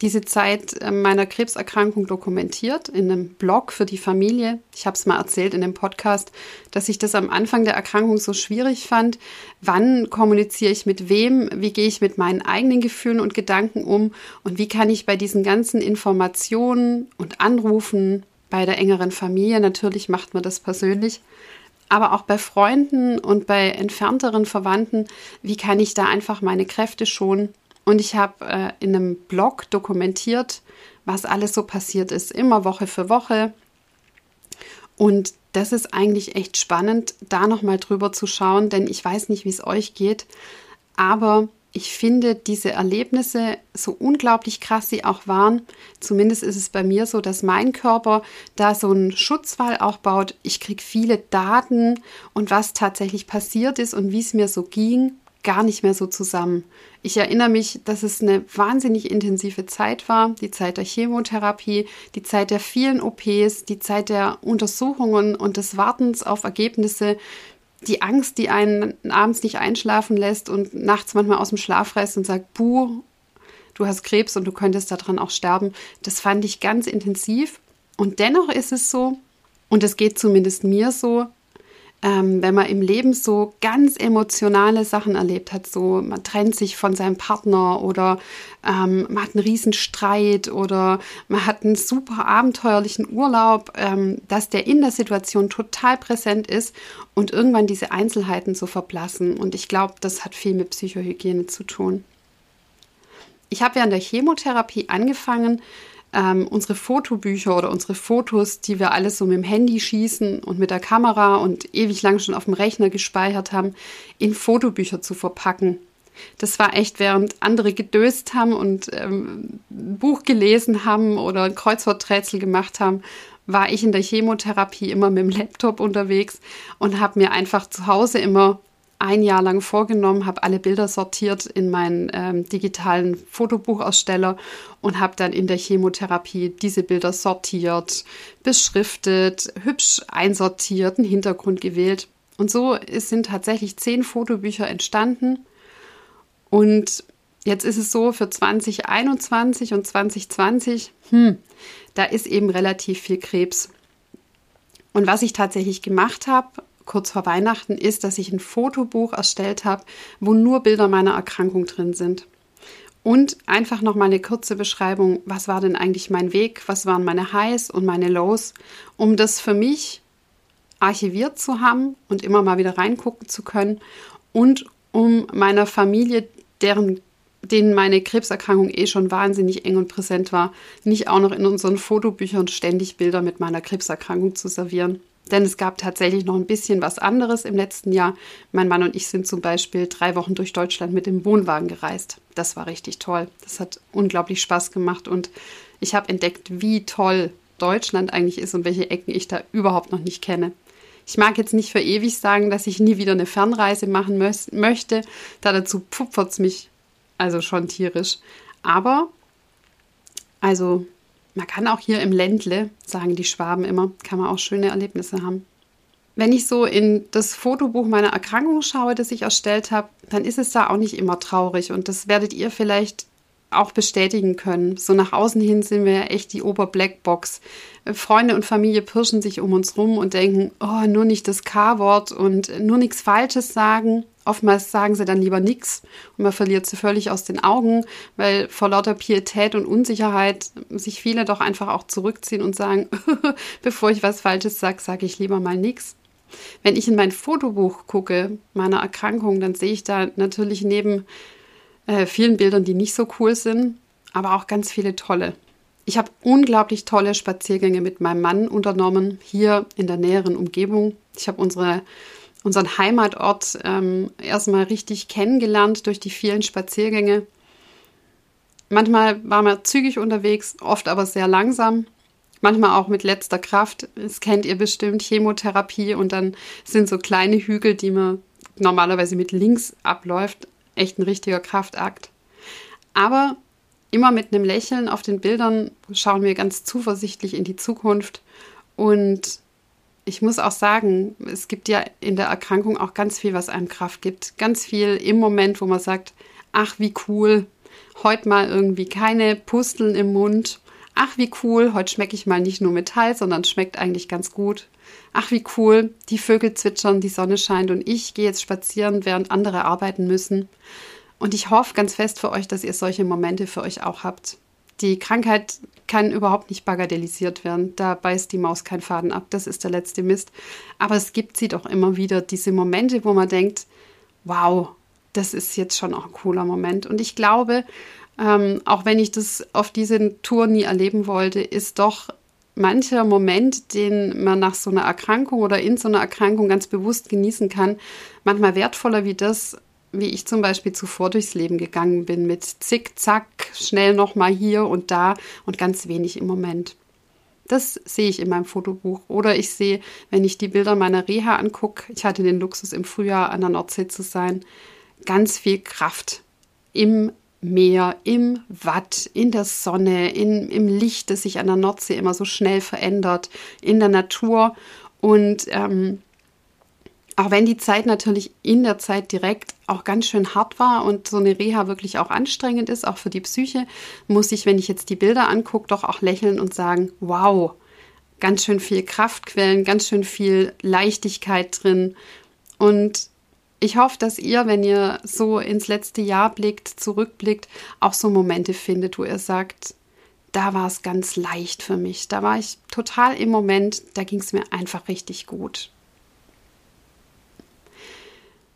diese 0.00 0.22
Zeit 0.22 0.80
äh, 0.80 0.90
meiner 0.90 1.26
Krebserkrankung 1.26 2.06
dokumentiert 2.06 2.88
in 2.88 3.10
einem 3.10 3.28
Blog 3.28 3.72
für 3.72 3.84
die 3.84 3.98
Familie. 3.98 4.58
Ich 4.74 4.86
habe 4.86 4.94
es 4.94 5.06
mal 5.06 5.18
erzählt 5.18 5.54
in 5.54 5.60
dem 5.60 5.74
Podcast, 5.74 6.32
dass 6.70 6.88
ich 6.88 6.98
das 6.98 7.14
am 7.14 7.28
Anfang 7.30 7.64
der 7.64 7.74
Erkrankung 7.74 8.18
so 8.18 8.32
schwierig 8.32 8.86
fand. 8.86 9.18
Wann 9.60 10.08
kommuniziere 10.08 10.72
ich 10.72 10.86
mit 10.86 11.08
wem? 11.08 11.50
Wie 11.54 11.72
gehe 11.72 11.86
ich 11.86 12.00
mit 12.00 12.16
meinen 12.16 12.42
eigenen 12.42 12.80
Gefühlen 12.80 13.20
und 13.20 13.34
Gedanken 13.34 13.84
um? 13.84 14.12
Und 14.42 14.58
wie 14.58 14.68
kann 14.68 14.88
ich 14.88 15.04
bei 15.04 15.16
diesen 15.16 15.42
ganzen 15.42 15.80
Informationen 15.80 17.08
und 17.18 17.40
Anrufen 17.40 18.24
bei 18.52 18.66
der 18.66 18.78
engeren 18.78 19.10
Familie, 19.10 19.60
natürlich 19.60 20.10
macht 20.10 20.34
man 20.34 20.42
das 20.42 20.60
persönlich, 20.60 21.22
aber 21.88 22.12
auch 22.12 22.22
bei 22.22 22.36
Freunden 22.36 23.18
und 23.18 23.46
bei 23.46 23.70
entfernteren 23.70 24.44
Verwandten, 24.44 25.06
wie 25.40 25.56
kann 25.56 25.80
ich 25.80 25.94
da 25.94 26.04
einfach 26.04 26.42
meine 26.42 26.66
Kräfte 26.66 27.06
schonen 27.06 27.48
und 27.84 28.00
ich 28.00 28.14
habe 28.14 28.44
äh, 28.44 28.72
in 28.80 28.94
einem 28.94 29.16
Blog 29.16 29.68
dokumentiert, 29.70 30.62
was 31.04 31.24
alles 31.24 31.52
so 31.52 31.64
passiert 31.64 32.12
ist, 32.12 32.30
immer 32.30 32.64
Woche 32.64 32.86
für 32.86 33.08
Woche. 33.08 33.52
Und 34.96 35.34
das 35.52 35.72
ist 35.72 35.92
eigentlich 35.92 36.36
echt 36.36 36.56
spannend, 36.56 37.14
da 37.28 37.46
nochmal 37.46 37.78
drüber 37.78 38.12
zu 38.12 38.26
schauen, 38.26 38.68
denn 38.68 38.86
ich 38.86 39.04
weiß 39.04 39.28
nicht, 39.28 39.44
wie 39.44 39.50
es 39.50 39.66
euch 39.66 39.94
geht, 39.94 40.26
aber 40.96 41.48
ich 41.74 41.92
finde 41.92 42.34
diese 42.34 42.70
Erlebnisse 42.72 43.56
so 43.72 43.96
unglaublich 43.98 44.60
krass 44.60 44.90
sie 44.90 45.04
auch 45.04 45.26
waren. 45.26 45.62
Zumindest 46.00 46.42
ist 46.42 46.56
es 46.56 46.68
bei 46.68 46.82
mir 46.82 47.06
so, 47.06 47.22
dass 47.22 47.42
mein 47.42 47.72
Körper 47.72 48.22
da 48.56 48.74
so 48.74 48.90
einen 48.90 49.16
Schutzwall 49.16 49.78
auch 49.78 49.96
baut. 49.96 50.34
Ich 50.42 50.60
kriege 50.60 50.82
viele 50.82 51.18
Daten 51.18 51.98
und 52.34 52.50
was 52.50 52.74
tatsächlich 52.74 53.26
passiert 53.26 53.78
ist 53.78 53.94
und 53.94 54.12
wie 54.12 54.20
es 54.20 54.34
mir 54.34 54.48
so 54.48 54.64
ging 54.64 55.14
gar 55.42 55.62
nicht 55.62 55.82
mehr 55.82 55.94
so 55.94 56.06
zusammen. 56.06 56.64
Ich 57.02 57.16
erinnere 57.16 57.48
mich, 57.48 57.80
dass 57.84 58.02
es 58.02 58.22
eine 58.22 58.44
wahnsinnig 58.54 59.10
intensive 59.10 59.66
Zeit 59.66 60.08
war, 60.08 60.30
die 60.40 60.50
Zeit 60.50 60.76
der 60.76 60.84
Chemotherapie, 60.84 61.86
die 62.14 62.22
Zeit 62.22 62.50
der 62.50 62.60
vielen 62.60 63.00
OPs, 63.00 63.64
die 63.64 63.78
Zeit 63.78 64.08
der 64.08 64.38
Untersuchungen 64.40 65.34
und 65.34 65.56
des 65.56 65.76
Wartens 65.76 66.22
auf 66.22 66.44
Ergebnisse, 66.44 67.16
die 67.86 68.02
Angst, 68.02 68.38
die 68.38 68.48
einen 68.48 68.94
abends 69.10 69.42
nicht 69.42 69.58
einschlafen 69.58 70.16
lässt 70.16 70.48
und 70.48 70.74
nachts 70.74 71.14
manchmal 71.14 71.38
aus 71.38 71.48
dem 71.48 71.58
Schlaf 71.58 71.96
reißt 71.96 72.16
und 72.16 72.26
sagt, 72.26 72.54
buh, 72.54 73.02
du 73.74 73.86
hast 73.86 74.04
Krebs 74.04 74.36
und 74.36 74.44
du 74.44 74.52
könntest 74.52 74.90
daran 74.92 75.18
auch 75.18 75.30
sterben. 75.30 75.72
Das 76.02 76.20
fand 76.20 76.44
ich 76.44 76.60
ganz 76.60 76.86
intensiv. 76.86 77.58
Und 77.96 78.20
dennoch 78.20 78.48
ist 78.48 78.72
es 78.72 78.90
so, 78.90 79.18
und 79.68 79.82
es 79.82 79.96
geht 79.96 80.18
zumindest 80.18 80.64
mir 80.64 80.92
so, 80.92 81.26
ähm, 82.02 82.42
wenn 82.42 82.54
man 82.54 82.66
im 82.66 82.82
Leben 82.82 83.14
so 83.14 83.54
ganz 83.60 83.96
emotionale 83.96 84.84
Sachen 84.84 85.14
erlebt 85.14 85.52
hat, 85.52 85.68
so 85.68 86.02
man 86.02 86.24
trennt 86.24 86.56
sich 86.56 86.76
von 86.76 86.96
seinem 86.96 87.16
Partner 87.16 87.80
oder 87.80 88.18
ähm, 88.66 89.06
man 89.08 89.22
hat 89.22 89.36
einen 89.36 89.44
Riesenstreit 89.44 90.50
oder 90.50 90.98
man 91.28 91.46
hat 91.46 91.64
einen 91.64 91.76
super 91.76 92.26
abenteuerlichen 92.26 93.06
Urlaub, 93.10 93.72
ähm, 93.76 94.18
dass 94.26 94.48
der 94.48 94.66
in 94.66 94.80
der 94.80 94.90
Situation 94.90 95.48
total 95.48 95.96
präsent 95.96 96.48
ist 96.48 96.74
und 97.14 97.30
irgendwann 97.30 97.68
diese 97.68 97.92
Einzelheiten 97.92 98.56
so 98.56 98.66
verblassen. 98.66 99.36
Und 99.36 99.54
ich 99.54 99.68
glaube, 99.68 99.94
das 100.00 100.24
hat 100.24 100.34
viel 100.34 100.54
mit 100.54 100.70
Psychohygiene 100.70 101.46
zu 101.46 101.62
tun. 101.62 102.04
Ich 103.48 103.62
habe 103.62 103.78
ja 103.78 103.84
an 103.84 103.90
der 103.90 104.00
Chemotherapie 104.00 104.88
angefangen, 104.88 105.62
ähm, 106.12 106.46
unsere 106.46 106.74
Fotobücher 106.74 107.56
oder 107.56 107.70
unsere 107.70 107.94
Fotos, 107.94 108.60
die 108.60 108.78
wir 108.78 108.92
alles 108.92 109.18
so 109.18 109.26
mit 109.26 109.36
dem 109.36 109.44
Handy 109.44 109.80
schießen 109.80 110.40
und 110.40 110.58
mit 110.58 110.70
der 110.70 110.80
Kamera 110.80 111.36
und 111.36 111.74
ewig 111.74 112.02
lang 112.02 112.18
schon 112.18 112.34
auf 112.34 112.44
dem 112.44 112.54
Rechner 112.54 112.90
gespeichert 112.90 113.52
haben, 113.52 113.74
in 114.18 114.34
Fotobücher 114.34 115.00
zu 115.00 115.14
verpacken. 115.14 115.78
Das 116.38 116.58
war 116.58 116.76
echt, 116.76 117.00
während 117.00 117.36
andere 117.40 117.72
gedöst 117.72 118.34
haben 118.34 118.52
und 118.52 118.90
ähm, 118.92 119.60
ein 119.70 119.98
Buch 119.98 120.24
gelesen 120.24 120.84
haben 120.84 121.16
oder 121.16 121.44
ein 121.44 121.54
Kreuzworträtsel 121.54 122.38
gemacht 122.38 122.80
haben, 122.80 123.02
war 123.46 123.72
ich 123.72 123.82
in 123.82 123.92
der 123.92 124.02
Chemotherapie 124.02 124.90
immer 124.90 125.10
mit 125.10 125.24
dem 125.24 125.30
Laptop 125.30 125.80
unterwegs 125.80 126.40
und 126.78 127.00
habe 127.00 127.18
mir 127.18 127.32
einfach 127.32 127.68
zu 127.68 127.86
Hause 127.86 128.18
immer 128.18 128.60
ein 129.02 129.24
Jahr 129.24 129.42
lang 129.42 129.60
vorgenommen, 129.60 130.26
habe 130.26 130.44
alle 130.44 130.60
Bilder 130.60 130.86
sortiert 130.86 131.46
in 131.46 131.70
meinen 131.70 132.08
ähm, 132.14 132.48
digitalen 132.48 133.16
Fotobuchaussteller 133.16 134.36
und 134.80 135.00
habe 135.00 135.16
dann 135.16 135.32
in 135.32 135.48
der 135.48 135.58
Chemotherapie 135.58 136.50
diese 136.50 136.84
Bilder 136.84 137.12
sortiert, 137.12 138.04
beschriftet, 138.44 139.52
hübsch 139.64 140.02
einsortiert, 140.06 140.98
einen 140.98 141.08
Hintergrund 141.08 141.60
gewählt. 141.60 142.06
Und 142.38 142.48
so 142.48 142.76
sind 142.96 143.26
tatsächlich 143.26 143.76
zehn 143.76 144.04
Fotobücher 144.04 144.68
entstanden. 144.68 145.40
Und 146.48 147.02
jetzt 147.44 147.64
ist 147.64 147.78
es 147.78 147.90
so, 147.90 148.12
für 148.12 148.30
2021 148.30 149.74
und 149.74 149.84
2020, 149.84 150.92
hm, 151.10 151.38
da 151.94 152.04
ist 152.04 152.28
eben 152.28 152.50
relativ 152.50 153.00
viel 153.00 153.18
Krebs. 153.18 153.68
Und 154.92 155.08
was 155.08 155.22
ich 155.22 155.32
tatsächlich 155.32 155.82
gemacht 155.82 156.28
habe, 156.28 156.62
kurz 156.84 157.10
vor 157.10 157.26
Weihnachten 157.26 157.76
ist, 157.78 158.04
dass 158.04 158.18
ich 158.18 158.32
ein 158.32 158.40
Fotobuch 158.40 159.12
erstellt 159.12 159.64
habe, 159.64 159.84
wo 160.20 160.34
nur 160.34 160.62
Bilder 160.62 160.88
meiner 160.88 161.12
Erkrankung 161.12 161.66
drin 161.66 161.94
sind. 161.94 162.26
Und 163.02 163.36
einfach 163.46 163.82
noch 163.82 163.96
mal 163.96 164.04
eine 164.04 164.20
kurze 164.20 164.54
Beschreibung, 164.54 165.20
was 165.24 165.48
war 165.48 165.60
denn 165.60 165.74
eigentlich 165.74 166.10
mein 166.10 166.32
Weg, 166.32 166.62
was 166.66 166.86
waren 166.86 167.04
meine 167.04 167.32
Highs 167.32 167.68
und 167.68 167.84
meine 167.84 168.08
Lows, 168.08 168.54
um 168.96 169.16
das 169.16 169.40
für 169.40 169.54
mich 169.54 170.02
archiviert 170.78 171.38
zu 171.38 171.60
haben 171.60 171.96
und 172.08 172.24
immer 172.24 172.42
mal 172.42 172.58
wieder 172.58 172.78
reingucken 172.78 173.28
zu 173.28 173.42
können 173.42 173.80
und 174.32 174.66
um 174.92 175.26
meiner 175.32 175.66
Familie, 175.66 176.28
deren 176.60 177.00
denen 177.44 177.74
meine 177.74 178.00
Krebserkrankung 178.00 178.70
eh 178.70 178.86
schon 178.86 179.10
wahnsinnig 179.10 179.64
eng 179.64 179.76
und 179.76 179.88
präsent 179.88 180.32
war, 180.32 180.52
nicht 180.84 181.08
auch 181.08 181.18
noch 181.18 181.32
in 181.32 181.44
unseren 181.44 181.76
Fotobüchern 181.76 182.48
ständig 182.48 182.96
Bilder 182.96 183.20
mit 183.20 183.40
meiner 183.40 183.60
Krebserkrankung 183.60 184.36
zu 184.36 184.48
servieren. 184.48 185.00
Denn 185.30 185.44
es 185.44 185.56
gab 185.56 185.78
tatsächlich 185.78 186.24
noch 186.24 186.34
ein 186.34 186.46
bisschen 186.46 186.82
was 186.82 186.98
anderes 186.98 187.44
im 187.44 187.56
letzten 187.56 187.92
Jahr. 187.92 188.16
Mein 188.50 188.68
Mann 188.68 188.82
und 188.82 188.96
ich 188.96 189.06
sind 189.06 189.26
zum 189.26 189.40
Beispiel 189.40 189.86
drei 189.86 190.14
Wochen 190.14 190.34
durch 190.34 190.52
Deutschland 190.52 190.92
mit 190.92 191.06
dem 191.06 191.24
Wohnwagen 191.24 191.68
gereist. 191.68 192.18
Das 192.34 192.56
war 192.56 192.66
richtig 192.66 192.98
toll. 192.98 193.28
Das 193.42 193.60
hat 193.60 193.80
unglaublich 193.92 194.42
Spaß 194.42 194.72
gemacht 194.72 195.08
und 195.08 195.30
ich 195.80 195.94
habe 195.94 196.08
entdeckt, 196.08 196.60
wie 196.60 196.84
toll 196.84 197.32
Deutschland 197.58 198.12
eigentlich 198.12 198.38
ist 198.38 198.54
und 198.54 198.64
welche 198.64 198.90
Ecken 198.90 199.14
ich 199.14 199.28
da 199.28 199.42
überhaupt 199.52 199.92
noch 199.92 200.00
nicht 200.00 200.22
kenne. 200.22 200.52
Ich 201.06 201.16
mag 201.16 201.38
jetzt 201.38 201.54
nicht 201.54 201.72
für 201.72 201.80
ewig 201.80 202.18
sagen, 202.18 202.50
dass 202.50 202.66
ich 202.66 202.80
nie 202.80 202.96
wieder 202.96 203.12
eine 203.12 203.26
Fernreise 203.26 203.86
machen 203.86 204.18
möchte, 204.52 205.02
da 205.40 205.52
dazu 205.52 205.84
es 206.16 206.38
mich 206.38 206.68
also 207.18 207.40
schon 207.40 207.68
tierisch. 207.68 208.18
Aber, 208.62 209.08
also 210.40 210.86
man 211.34 211.46
kann 211.46 211.66
auch 211.66 211.80
hier 211.80 212.00
im 212.00 212.12
Ländle, 212.12 212.70
sagen 212.86 213.16
die 213.16 213.24
Schwaben 213.24 213.64
immer, 213.64 213.90
kann 214.04 214.18
man 214.18 214.28
auch 214.28 214.38
schöne 214.38 214.68
Erlebnisse 214.68 215.22
haben. 215.22 215.46
Wenn 216.14 216.32
ich 216.32 216.46
so 216.46 216.66
in 216.66 217.06
das 217.10 217.34
Fotobuch 217.34 217.86
meiner 217.86 218.12
Erkrankung 218.12 218.60
schaue, 218.60 218.94
das 218.94 219.12
ich 219.12 219.22
erstellt 219.22 219.70
habe, 219.70 219.88
dann 220.10 220.26
ist 220.26 220.38
es 220.38 220.50
da 220.50 220.68
auch 220.68 220.76
nicht 220.76 220.98
immer 220.98 221.18
traurig. 221.18 221.72
Und 221.72 221.88
das 221.88 222.06
werdet 222.06 222.34
ihr 222.34 222.50
vielleicht 222.50 223.06
auch 223.50 223.72
bestätigen 223.72 224.36
können. 224.36 224.76
So 224.76 224.92
nach 224.92 225.12
außen 225.12 225.40
hin 225.40 225.62
sind 225.62 225.84
wir 225.84 225.92
ja 225.92 226.02
echt 226.02 226.32
die 226.32 226.42
Ober-Blackbox. 226.42 227.40
Freunde 227.94 228.34
und 228.34 228.44
Familie 228.44 228.82
pirschen 228.82 229.22
sich 229.22 229.40
um 229.40 229.52
uns 229.52 229.76
rum 229.76 229.98
und 229.98 230.14
denken, 230.14 230.52
oh, 230.60 230.86
nur 230.86 231.04
nicht 231.04 231.28
das 231.28 231.44
K-Wort 231.44 232.12
und 232.12 232.60
nur 232.60 232.78
nichts 232.78 233.00
Falsches 233.00 233.52
sagen. 233.52 234.04
Oftmals 234.24 234.70
sagen 234.70 234.94
sie 234.94 235.04
dann 235.04 235.20
lieber 235.20 235.40
nichts 235.40 235.82
und 236.16 236.22
man 236.22 236.32
verliert 236.32 236.66
sie 236.66 236.76
völlig 236.76 237.10
aus 237.10 237.24
den 237.24 237.42
Augen, 237.42 237.84
weil 238.16 238.48
vor 238.48 238.68
lauter 238.68 238.94
Pietät 238.94 239.54
und 239.54 239.66
Unsicherheit 239.66 240.50
sich 240.70 241.02
viele 241.02 241.24
doch 241.24 241.40
einfach 241.40 241.68
auch 241.68 241.84
zurückziehen 241.84 242.42
und 242.42 242.54
sagen, 242.54 242.88
bevor 243.62 243.90
ich 243.90 244.02
was 244.02 244.20
Falsches 244.20 244.60
sage, 244.60 244.80
sage 244.80 245.06
ich 245.06 245.18
lieber 245.18 245.40
mal 245.40 245.56
nichts. 245.56 245.96
Wenn 246.62 246.76
ich 246.76 246.88
in 246.88 246.94
mein 246.94 247.12
Fotobuch 247.12 247.86
gucke, 247.86 248.38
meiner 248.54 248.80
Erkrankung, 248.80 249.40
dann 249.40 249.54
sehe 249.54 249.72
ich 249.72 249.84
da 249.84 250.08
natürlich 250.16 250.62
neben 250.62 251.04
äh, 251.86 252.06
vielen 252.06 252.36
Bildern, 252.36 252.64
die 252.64 252.74
nicht 252.74 252.94
so 252.94 253.08
cool 253.18 253.34
sind, 253.34 253.76
aber 254.12 254.34
auch 254.34 254.46
ganz 254.46 254.70
viele 254.70 254.96
tolle. 254.96 255.34
Ich 255.84 255.98
habe 255.98 256.10
unglaublich 256.22 256.84
tolle 256.84 257.14
Spaziergänge 257.14 257.80
mit 257.80 258.00
meinem 258.00 258.20
Mann 258.20 258.48
unternommen, 258.48 259.18
hier 259.22 259.66
in 259.76 259.88
der 259.88 259.96
näheren 259.96 260.36
Umgebung. 260.36 260.96
Ich 261.16 261.26
habe 261.26 261.42
unsere, 261.42 261.82
unseren 262.42 262.78
Heimatort 262.78 263.58
ähm, 263.64 264.10
erstmal 264.20 264.64
richtig 264.64 265.08
kennengelernt 265.08 265.86
durch 265.86 266.00
die 266.00 266.10
vielen 266.10 266.42
Spaziergänge. 266.42 267.26
Manchmal 268.68 269.20
waren 269.28 269.44
wir 269.44 269.64
zügig 269.64 269.98
unterwegs, 269.98 270.56
oft 270.60 270.88
aber 270.88 271.06
sehr 271.06 271.28
langsam. 271.28 271.86
Manchmal 272.40 272.78
auch 272.78 272.88
mit 272.88 273.04
letzter 273.04 273.38
Kraft. 273.38 273.88
Das 273.94 274.20
kennt 274.20 274.44
ihr 274.44 274.56
bestimmt, 274.56 275.02
Chemotherapie. 275.02 275.94
Und 275.94 276.12
dann 276.12 276.34
sind 276.64 276.88
so 276.88 276.98
kleine 276.98 277.36
Hügel, 277.36 277.74
die 277.74 277.92
man 277.92 278.22
normalerweise 278.56 279.14
mit 279.14 279.30
links 279.30 279.76
abläuft. 279.82 280.48
Echt 280.74 280.98
ein 280.98 281.02
richtiger 281.02 281.38
Kraftakt. 281.38 282.10
Aber 282.94 283.36
immer 283.92 284.10
mit 284.10 284.32
einem 284.32 284.44
Lächeln 284.44 284.88
auf 284.88 285.02
den 285.02 285.20
Bildern 285.20 285.70
schauen 285.92 286.22
wir 286.22 286.34
ganz 286.34 286.64
zuversichtlich 286.64 287.34
in 287.34 287.44
die 287.44 287.56
Zukunft. 287.56 288.22
Und 288.74 289.41
ich 290.04 290.22
muss 290.22 290.38
auch 290.38 290.52
sagen, 290.52 291.14
es 291.30 291.48
gibt 291.48 291.68
ja 291.68 291.84
in 292.00 292.16
der 292.16 292.26
Erkrankung 292.26 292.76
auch 292.76 292.94
ganz 292.94 293.18
viel, 293.18 293.34
was 293.34 293.48
einem 293.48 293.68
Kraft 293.68 294.02
gibt. 294.02 294.36
Ganz 294.36 294.64
viel 294.64 294.96
im 294.96 295.18
Moment, 295.18 295.60
wo 295.60 295.66
man 295.66 295.78
sagt, 295.78 296.12
ach 296.50 296.78
wie 296.78 296.92
cool, 297.06 297.46
heute 298.02 298.28
mal 298.28 298.48
irgendwie 298.48 298.86
keine 298.86 299.36
Pusteln 299.36 299.94
im 299.94 300.12
Mund. 300.12 300.60
Ach 300.94 301.16
wie 301.16 301.30
cool, 301.42 301.72
heute 301.72 301.92
schmecke 301.92 302.14
ich 302.14 302.26
mal 302.26 302.40
nicht 302.40 302.60
nur 302.60 302.72
Metall, 302.72 303.16
sondern 303.16 303.44
schmeckt 303.44 303.78
eigentlich 303.78 304.08
ganz 304.08 304.32
gut. 304.32 304.68
Ach 305.12 305.30
wie 305.30 305.44
cool, 305.56 305.94
die 306.08 306.18
Vögel 306.18 306.54
zwitschern, 306.54 307.00
die 307.00 307.08
Sonne 307.08 307.38
scheint 307.38 307.70
und 307.70 307.88
ich 307.88 308.14
gehe 308.14 308.24
jetzt 308.24 308.42
spazieren, 308.42 309.04
während 309.04 309.30
andere 309.30 309.64
arbeiten 309.64 310.06
müssen. 310.06 310.48
Und 311.18 311.34
ich 311.34 311.50
hoffe 311.50 311.74
ganz 311.74 311.94
fest 311.94 312.18
für 312.18 312.32
euch, 312.32 312.48
dass 312.48 312.64
ihr 312.64 312.74
solche 312.74 313.04
Momente 313.04 313.46
für 313.46 313.62
euch 313.62 313.84
auch 313.84 314.02
habt. 314.02 314.38
Die 314.82 314.98
Krankheit 314.98 315.60
kann 315.86 316.10
überhaupt 316.10 316.50
nicht 316.50 316.64
bagatellisiert 316.64 317.44
werden. 317.44 317.74
Da 317.76 317.94
beißt 317.94 318.32
die 318.32 318.38
Maus 318.38 318.64
keinen 318.64 318.80
Faden 318.80 319.12
ab. 319.12 319.26
Das 319.30 319.46
ist 319.46 319.64
der 319.64 319.70
letzte 319.70 320.02
Mist. 320.02 320.32
Aber 320.78 320.96
es 320.96 321.12
gibt 321.12 321.36
sie 321.36 321.48
doch 321.48 321.66
immer 321.66 321.96
wieder, 321.96 322.20
diese 322.20 322.52
Momente, 322.52 323.04
wo 323.04 323.12
man 323.12 323.28
denkt, 323.28 323.66
wow, 324.24 324.68
das 325.12 325.34
ist 325.34 325.56
jetzt 325.56 325.78
schon 325.78 325.94
auch 325.94 326.06
ein 326.06 326.12
cooler 326.12 326.44
Moment. 326.44 326.86
Und 326.86 327.00
ich 327.00 327.14
glaube, 327.14 327.64
ähm, 328.18 328.60
auch 328.64 328.84
wenn 328.84 328.98
ich 328.98 329.10
das 329.10 329.46
auf 329.52 329.70
diese 329.70 330.20
Tour 330.22 330.46
nie 330.46 330.62
erleben 330.62 331.06
wollte, 331.06 331.40
ist 331.40 331.78
doch 331.78 332.08
mancher 332.54 333.04
Moment, 333.04 333.74
den 333.74 334.24
man 334.24 334.38
nach 334.38 334.54
so 334.54 334.70
einer 334.70 334.82
Erkrankung 334.82 335.40
oder 335.40 335.60
in 335.60 335.76
so 335.76 335.88
einer 335.88 336.00
Erkrankung 336.00 336.48
ganz 336.48 336.66
bewusst 336.66 337.08
genießen 337.08 337.48
kann, 337.48 337.76
manchmal 338.24 338.54
wertvoller 338.54 339.04
wie 339.04 339.14
das, 339.14 339.56
wie 339.92 340.08
ich 340.08 340.26
zum 340.26 340.40
Beispiel 340.40 340.72
zuvor 340.72 341.10
durchs 341.10 341.34
Leben 341.34 341.58
gegangen 341.58 342.06
bin, 342.06 342.26
mit 342.26 342.44
zickzack, 342.44 343.26
schnell 343.54 343.94
nochmal 343.94 344.32
hier 344.32 344.66
und 344.66 344.90
da 344.90 345.14
und 345.46 345.58
ganz 345.58 345.86
wenig 345.86 346.16
im 346.16 346.26
Moment. 346.26 346.76
Das 347.46 347.74
sehe 347.84 348.08
ich 348.08 348.20
in 348.20 348.28
meinem 348.28 348.46
Fotobuch. 348.46 349.00
Oder 349.08 349.36
ich 349.36 349.50
sehe, 349.50 349.80
wenn 350.10 350.24
ich 350.24 350.38
die 350.38 350.48
Bilder 350.48 350.74
meiner 350.74 351.06
Reha 351.06 351.36
angucke, 351.36 351.92
ich 351.94 352.04
hatte 352.04 352.22
den 352.22 352.40
Luxus 352.40 352.72
im 352.72 352.84
Frühjahr 352.84 353.30
an 353.30 353.40
der 353.42 353.50
Nordsee 353.50 353.88
zu 353.88 354.02
sein, 354.02 354.44
ganz 355.04 355.38
viel 355.38 355.58
Kraft 355.58 356.22
im 356.72 357.12
Meer, 357.42 357.96
im 358.04 358.38
Watt, 358.48 359.10
in 359.12 359.32
der 359.32 359.44
Sonne, 359.44 360.14
in, 360.14 360.48
im 360.48 360.68
Licht, 360.68 361.10
das 361.10 361.22
sich 361.22 361.40
an 361.40 361.48
der 361.48 361.56
Nordsee 361.56 361.96
immer 361.96 362.14
so 362.14 362.24
schnell 362.24 362.60
verändert, 362.60 363.30
in 363.60 363.80
der 363.80 363.88
Natur. 363.88 364.54
Und 365.00 365.46
ähm, 365.48 366.00
auch 367.22 367.30
wenn 367.30 367.46
die 367.46 367.56
Zeit 367.56 367.86
natürlich 367.86 368.32
in 368.42 368.64
der 368.64 368.78
Zeit 368.78 369.12
direkt 369.12 369.54
auch 369.68 369.84
ganz 369.84 370.06
schön 370.06 370.34
hart 370.34 370.58
war 370.58 370.84
und 370.84 371.06
so 371.06 371.18
eine 371.18 371.38
Reha 371.38 371.68
wirklich 371.68 371.98
auch 371.98 372.10
anstrengend 372.10 372.68
ist, 372.68 372.84
auch 372.86 372.98
für 372.98 373.10
die 373.10 373.20
Psyche, 373.20 373.66
muss 374.08 374.32
ich, 374.32 374.44
wenn 374.44 374.58
ich 374.58 374.66
jetzt 374.66 374.90
die 374.90 374.96
Bilder 374.96 375.28
angucke, 375.28 375.68
doch 375.68 375.84
auch 375.84 376.00
lächeln 376.00 376.40
und 376.40 376.52
sagen, 376.52 376.90
wow, 376.98 377.52
ganz 378.18 378.44
schön 378.44 378.58
viel 378.58 378.82
Kraftquellen, 378.82 379.62
ganz 379.62 379.86
schön 379.86 380.02
viel 380.02 380.52
Leichtigkeit 380.62 381.62
drin. 381.62 381.94
Und 382.58 383.08
ich 383.60 383.76
hoffe, 383.76 383.98
dass 384.00 384.18
ihr, 384.18 384.48
wenn 384.48 384.64
ihr 384.64 384.98
so 385.04 385.38
ins 385.38 385.68
letzte 385.68 386.00
Jahr 386.00 386.34
blickt, 386.34 386.66
zurückblickt, 386.68 387.48
auch 387.78 387.94
so 387.94 388.10
Momente 388.10 388.52
findet, 388.52 388.98
wo 388.98 389.04
ihr 389.04 389.20
sagt, 389.20 389.74
da 390.32 390.54
war 390.54 390.66
es 390.66 390.82
ganz 390.82 391.14
leicht 391.14 391.62
für 391.62 391.76
mich. 391.76 392.08
Da 392.08 392.24
war 392.24 392.36
ich 392.36 392.58
total 392.68 393.16
im 393.16 393.28
Moment, 393.28 393.82
da 393.94 394.02
ging 394.02 394.18
es 394.18 394.32
mir 394.32 394.42
einfach 394.50 394.88
richtig 394.88 395.26
gut. 395.26 395.70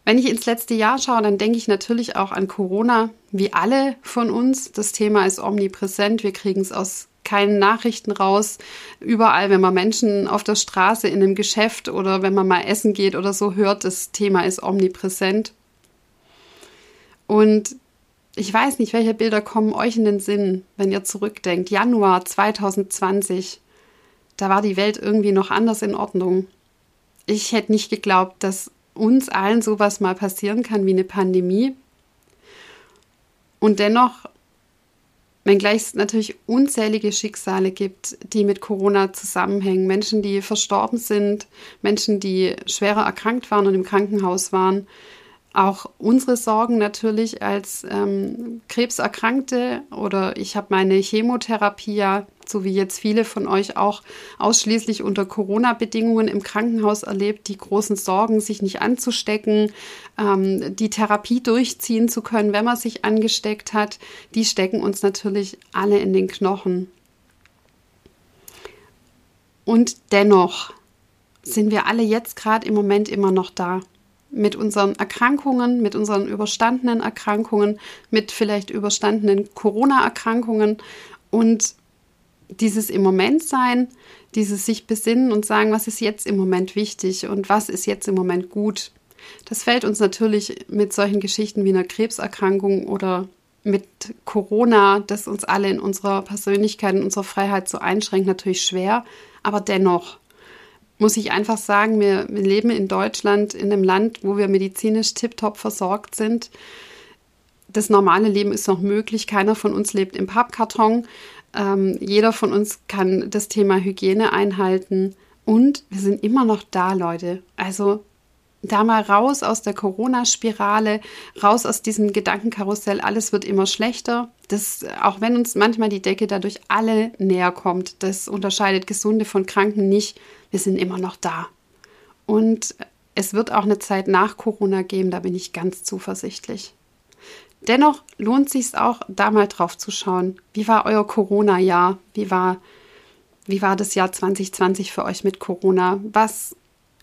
Wenn 0.06 0.18
ich 0.18 0.30
ins 0.30 0.46
letzte 0.46 0.74
Jahr 0.74 1.00
schaue, 1.00 1.20
dann 1.20 1.36
denke 1.36 1.58
ich 1.58 1.66
natürlich 1.66 2.14
auch 2.14 2.30
an 2.30 2.46
Corona, 2.46 3.10
wie 3.32 3.52
alle 3.52 3.96
von 4.02 4.30
uns. 4.30 4.70
Das 4.70 4.92
Thema 4.92 5.26
ist 5.26 5.40
omnipräsent. 5.40 6.22
Wir 6.22 6.32
kriegen 6.32 6.60
es 6.60 6.70
aus 6.70 7.08
keinen 7.24 7.58
Nachrichten 7.58 8.12
raus. 8.12 8.58
Überall, 9.00 9.50
wenn 9.50 9.60
man 9.60 9.74
Menschen 9.74 10.28
auf 10.28 10.44
der 10.44 10.54
Straße 10.54 11.08
in 11.08 11.24
einem 11.24 11.34
Geschäft 11.34 11.88
oder 11.88 12.22
wenn 12.22 12.34
man 12.34 12.46
mal 12.46 12.60
essen 12.60 12.92
geht 12.92 13.16
oder 13.16 13.32
so 13.32 13.56
hört, 13.56 13.82
das 13.82 14.12
Thema 14.12 14.46
ist 14.46 14.62
omnipräsent. 14.62 15.52
Und 17.26 17.74
ich 18.36 18.54
weiß 18.54 18.78
nicht, 18.78 18.92
welche 18.92 19.12
Bilder 19.12 19.40
kommen 19.40 19.72
euch 19.72 19.96
in 19.96 20.04
den 20.04 20.20
Sinn, 20.20 20.64
wenn 20.76 20.92
ihr 20.92 21.02
zurückdenkt. 21.02 21.68
Januar 21.68 22.24
2020, 22.24 23.60
da 24.36 24.48
war 24.50 24.62
die 24.62 24.76
Welt 24.76 24.98
irgendwie 24.98 25.32
noch 25.32 25.50
anders 25.50 25.82
in 25.82 25.96
Ordnung. 25.96 26.46
Ich 27.26 27.50
hätte 27.50 27.72
nicht 27.72 27.90
geglaubt, 27.90 28.44
dass 28.44 28.70
uns 28.96 29.28
allen 29.28 29.62
sowas 29.62 30.00
mal 30.00 30.14
passieren 30.14 30.62
kann 30.62 30.86
wie 30.86 30.92
eine 30.92 31.04
Pandemie. 31.04 31.74
Und 33.58 33.78
dennoch, 33.78 34.26
wenngleich 35.44 35.82
es 35.82 35.94
natürlich 35.94 36.36
unzählige 36.46 37.12
Schicksale 37.12 37.70
gibt, 37.70 38.18
die 38.32 38.44
mit 38.44 38.60
Corona 38.60 39.12
zusammenhängen, 39.12 39.86
Menschen, 39.86 40.22
die 40.22 40.42
verstorben 40.42 40.98
sind, 40.98 41.46
Menschen, 41.82 42.20
die 42.20 42.56
schwerer 42.66 43.04
erkrankt 43.04 43.50
waren 43.50 43.66
und 43.66 43.74
im 43.74 43.84
Krankenhaus 43.84 44.52
waren, 44.52 44.86
auch 45.56 45.86
unsere 45.96 46.36
Sorgen 46.36 46.76
natürlich 46.76 47.42
als 47.42 47.86
ähm, 47.88 48.60
Krebserkrankte 48.68 49.82
oder 49.90 50.36
ich 50.36 50.54
habe 50.54 50.66
meine 50.70 50.94
Chemotherapie 50.96 51.94
ja, 51.94 52.26
so 52.48 52.64
wie 52.64 52.72
jetzt 52.72 52.98
viele 52.98 53.24
von 53.24 53.46
euch 53.46 53.76
auch, 53.76 54.02
ausschließlich 54.38 55.02
unter 55.02 55.24
Corona-Bedingungen 55.24 56.28
im 56.28 56.42
Krankenhaus 56.42 57.02
erlebt, 57.02 57.48
die 57.48 57.56
großen 57.56 57.96
Sorgen, 57.96 58.40
sich 58.40 58.62
nicht 58.62 58.82
anzustecken, 58.82 59.72
ähm, 60.18 60.76
die 60.76 60.90
Therapie 60.90 61.42
durchziehen 61.42 62.08
zu 62.08 62.22
können, 62.22 62.52
wenn 62.52 62.64
man 62.64 62.76
sich 62.76 63.04
angesteckt 63.04 63.72
hat, 63.72 63.98
die 64.34 64.44
stecken 64.44 64.80
uns 64.80 65.02
natürlich 65.02 65.58
alle 65.72 65.98
in 65.98 66.12
den 66.12 66.28
Knochen. 66.28 66.90
Und 69.64 69.96
dennoch 70.12 70.72
sind 71.42 71.70
wir 71.70 71.86
alle 71.86 72.02
jetzt 72.02 72.36
gerade 72.36 72.66
im 72.66 72.74
Moment 72.74 73.08
immer 73.08 73.32
noch 73.32 73.50
da. 73.50 73.80
Mit 74.30 74.56
unseren 74.56 74.94
Erkrankungen, 74.96 75.82
mit 75.82 75.94
unseren 75.94 76.26
überstandenen 76.26 77.00
Erkrankungen, 77.00 77.78
mit 78.10 78.32
vielleicht 78.32 78.70
überstandenen 78.70 79.52
Corona-Erkrankungen. 79.54 80.78
Und 81.30 81.74
dieses 82.48 82.90
im 82.90 83.02
Moment 83.02 83.42
sein, 83.42 83.88
dieses 84.34 84.66
sich 84.66 84.86
besinnen 84.86 85.32
und 85.32 85.46
sagen, 85.46 85.72
was 85.72 85.86
ist 85.86 86.00
jetzt 86.00 86.26
im 86.26 86.36
Moment 86.36 86.76
wichtig 86.76 87.26
und 87.26 87.48
was 87.48 87.68
ist 87.68 87.86
jetzt 87.86 88.08
im 88.08 88.14
Moment 88.14 88.50
gut. 88.50 88.92
Das 89.44 89.62
fällt 89.62 89.84
uns 89.84 89.98
natürlich 89.98 90.66
mit 90.68 90.92
solchen 90.92 91.20
Geschichten 91.20 91.64
wie 91.64 91.70
einer 91.70 91.84
Krebserkrankung 91.84 92.86
oder 92.86 93.28
mit 93.64 94.14
Corona, 94.24 95.00
das 95.00 95.26
uns 95.26 95.42
alle 95.42 95.68
in 95.68 95.80
unserer 95.80 96.22
Persönlichkeit, 96.22 96.94
in 96.94 97.02
unserer 97.02 97.24
Freiheit 97.24 97.68
so 97.68 97.78
einschränkt, 97.78 98.26
natürlich 98.26 98.62
schwer. 98.62 99.04
Aber 99.42 99.60
dennoch, 99.60 100.18
muss 100.98 101.16
ich 101.16 101.32
einfach 101.32 101.58
sagen, 101.58 102.00
wir, 102.00 102.26
wir 102.30 102.42
leben 102.42 102.70
in 102.70 102.88
Deutschland, 102.88 103.54
in 103.54 103.72
einem 103.72 103.84
Land, 103.84 104.20
wo 104.22 104.36
wir 104.36 104.48
medizinisch 104.48 105.14
tiptop 105.14 105.58
versorgt 105.58 106.14
sind. 106.14 106.50
Das 107.68 107.90
normale 107.90 108.28
Leben 108.28 108.52
ist 108.52 108.68
noch 108.68 108.80
möglich. 108.80 109.26
Keiner 109.26 109.54
von 109.54 109.74
uns 109.74 109.92
lebt 109.92 110.16
im 110.16 110.26
Pappkarton. 110.26 111.06
Ähm, 111.56 111.96
jeder 112.00 112.32
von 112.32 112.52
uns 112.52 112.80
kann 112.86 113.30
das 113.30 113.48
Thema 113.48 113.78
Hygiene 113.78 114.32
einhalten. 114.32 115.14
Und 115.44 115.84
wir 115.90 116.00
sind 116.00 116.22
immer 116.22 116.44
noch 116.44 116.62
da, 116.62 116.92
Leute. 116.92 117.42
Also 117.56 118.04
da 118.62 118.84
mal 118.84 119.02
raus 119.02 119.42
aus 119.42 119.62
der 119.62 119.74
Corona-Spirale, 119.74 121.00
raus 121.42 121.66
aus 121.66 121.82
diesem 121.82 122.12
Gedankenkarussell, 122.12 123.00
alles 123.00 123.32
wird 123.32 123.44
immer 123.44 123.66
schlechter. 123.66 124.30
Das, 124.48 124.84
auch 125.02 125.20
wenn 125.20 125.36
uns 125.36 125.54
manchmal 125.54 125.88
die 125.88 126.02
Decke 126.02 126.26
dadurch 126.26 126.60
alle 126.68 127.12
näher 127.18 127.52
kommt, 127.52 128.02
das 128.02 128.28
unterscheidet 128.28 128.86
Gesunde 128.86 129.24
von 129.24 129.46
Kranken 129.46 129.88
nicht. 129.88 130.20
Wir 130.50 130.60
sind 130.60 130.76
immer 130.76 130.98
noch 130.98 131.16
da. 131.16 131.46
Und 132.26 132.74
es 133.14 133.32
wird 133.34 133.52
auch 133.52 133.64
eine 133.64 133.78
Zeit 133.78 134.08
nach 134.08 134.36
Corona 134.36 134.82
geben, 134.82 135.10
da 135.10 135.20
bin 135.20 135.34
ich 135.34 135.52
ganz 135.52 135.84
zuversichtlich. 135.84 136.74
Dennoch 137.62 138.02
lohnt 138.18 138.50
sich 138.50 138.76
auch, 138.76 139.00
da 139.08 139.30
mal 139.30 139.48
drauf 139.48 139.76
zu 139.76 139.90
schauen. 139.90 140.36
Wie 140.52 140.68
war 140.68 140.86
euer 140.86 141.06
Corona-Jahr? 141.06 141.98
Wie 142.14 142.30
war, 142.30 142.58
wie 143.46 143.62
war 143.62 143.76
das 143.76 143.94
Jahr 143.94 144.12
2020 144.12 144.92
für 144.92 145.04
euch 145.04 145.24
mit 145.24 145.38
Corona? 145.38 146.00
Was 146.12 146.54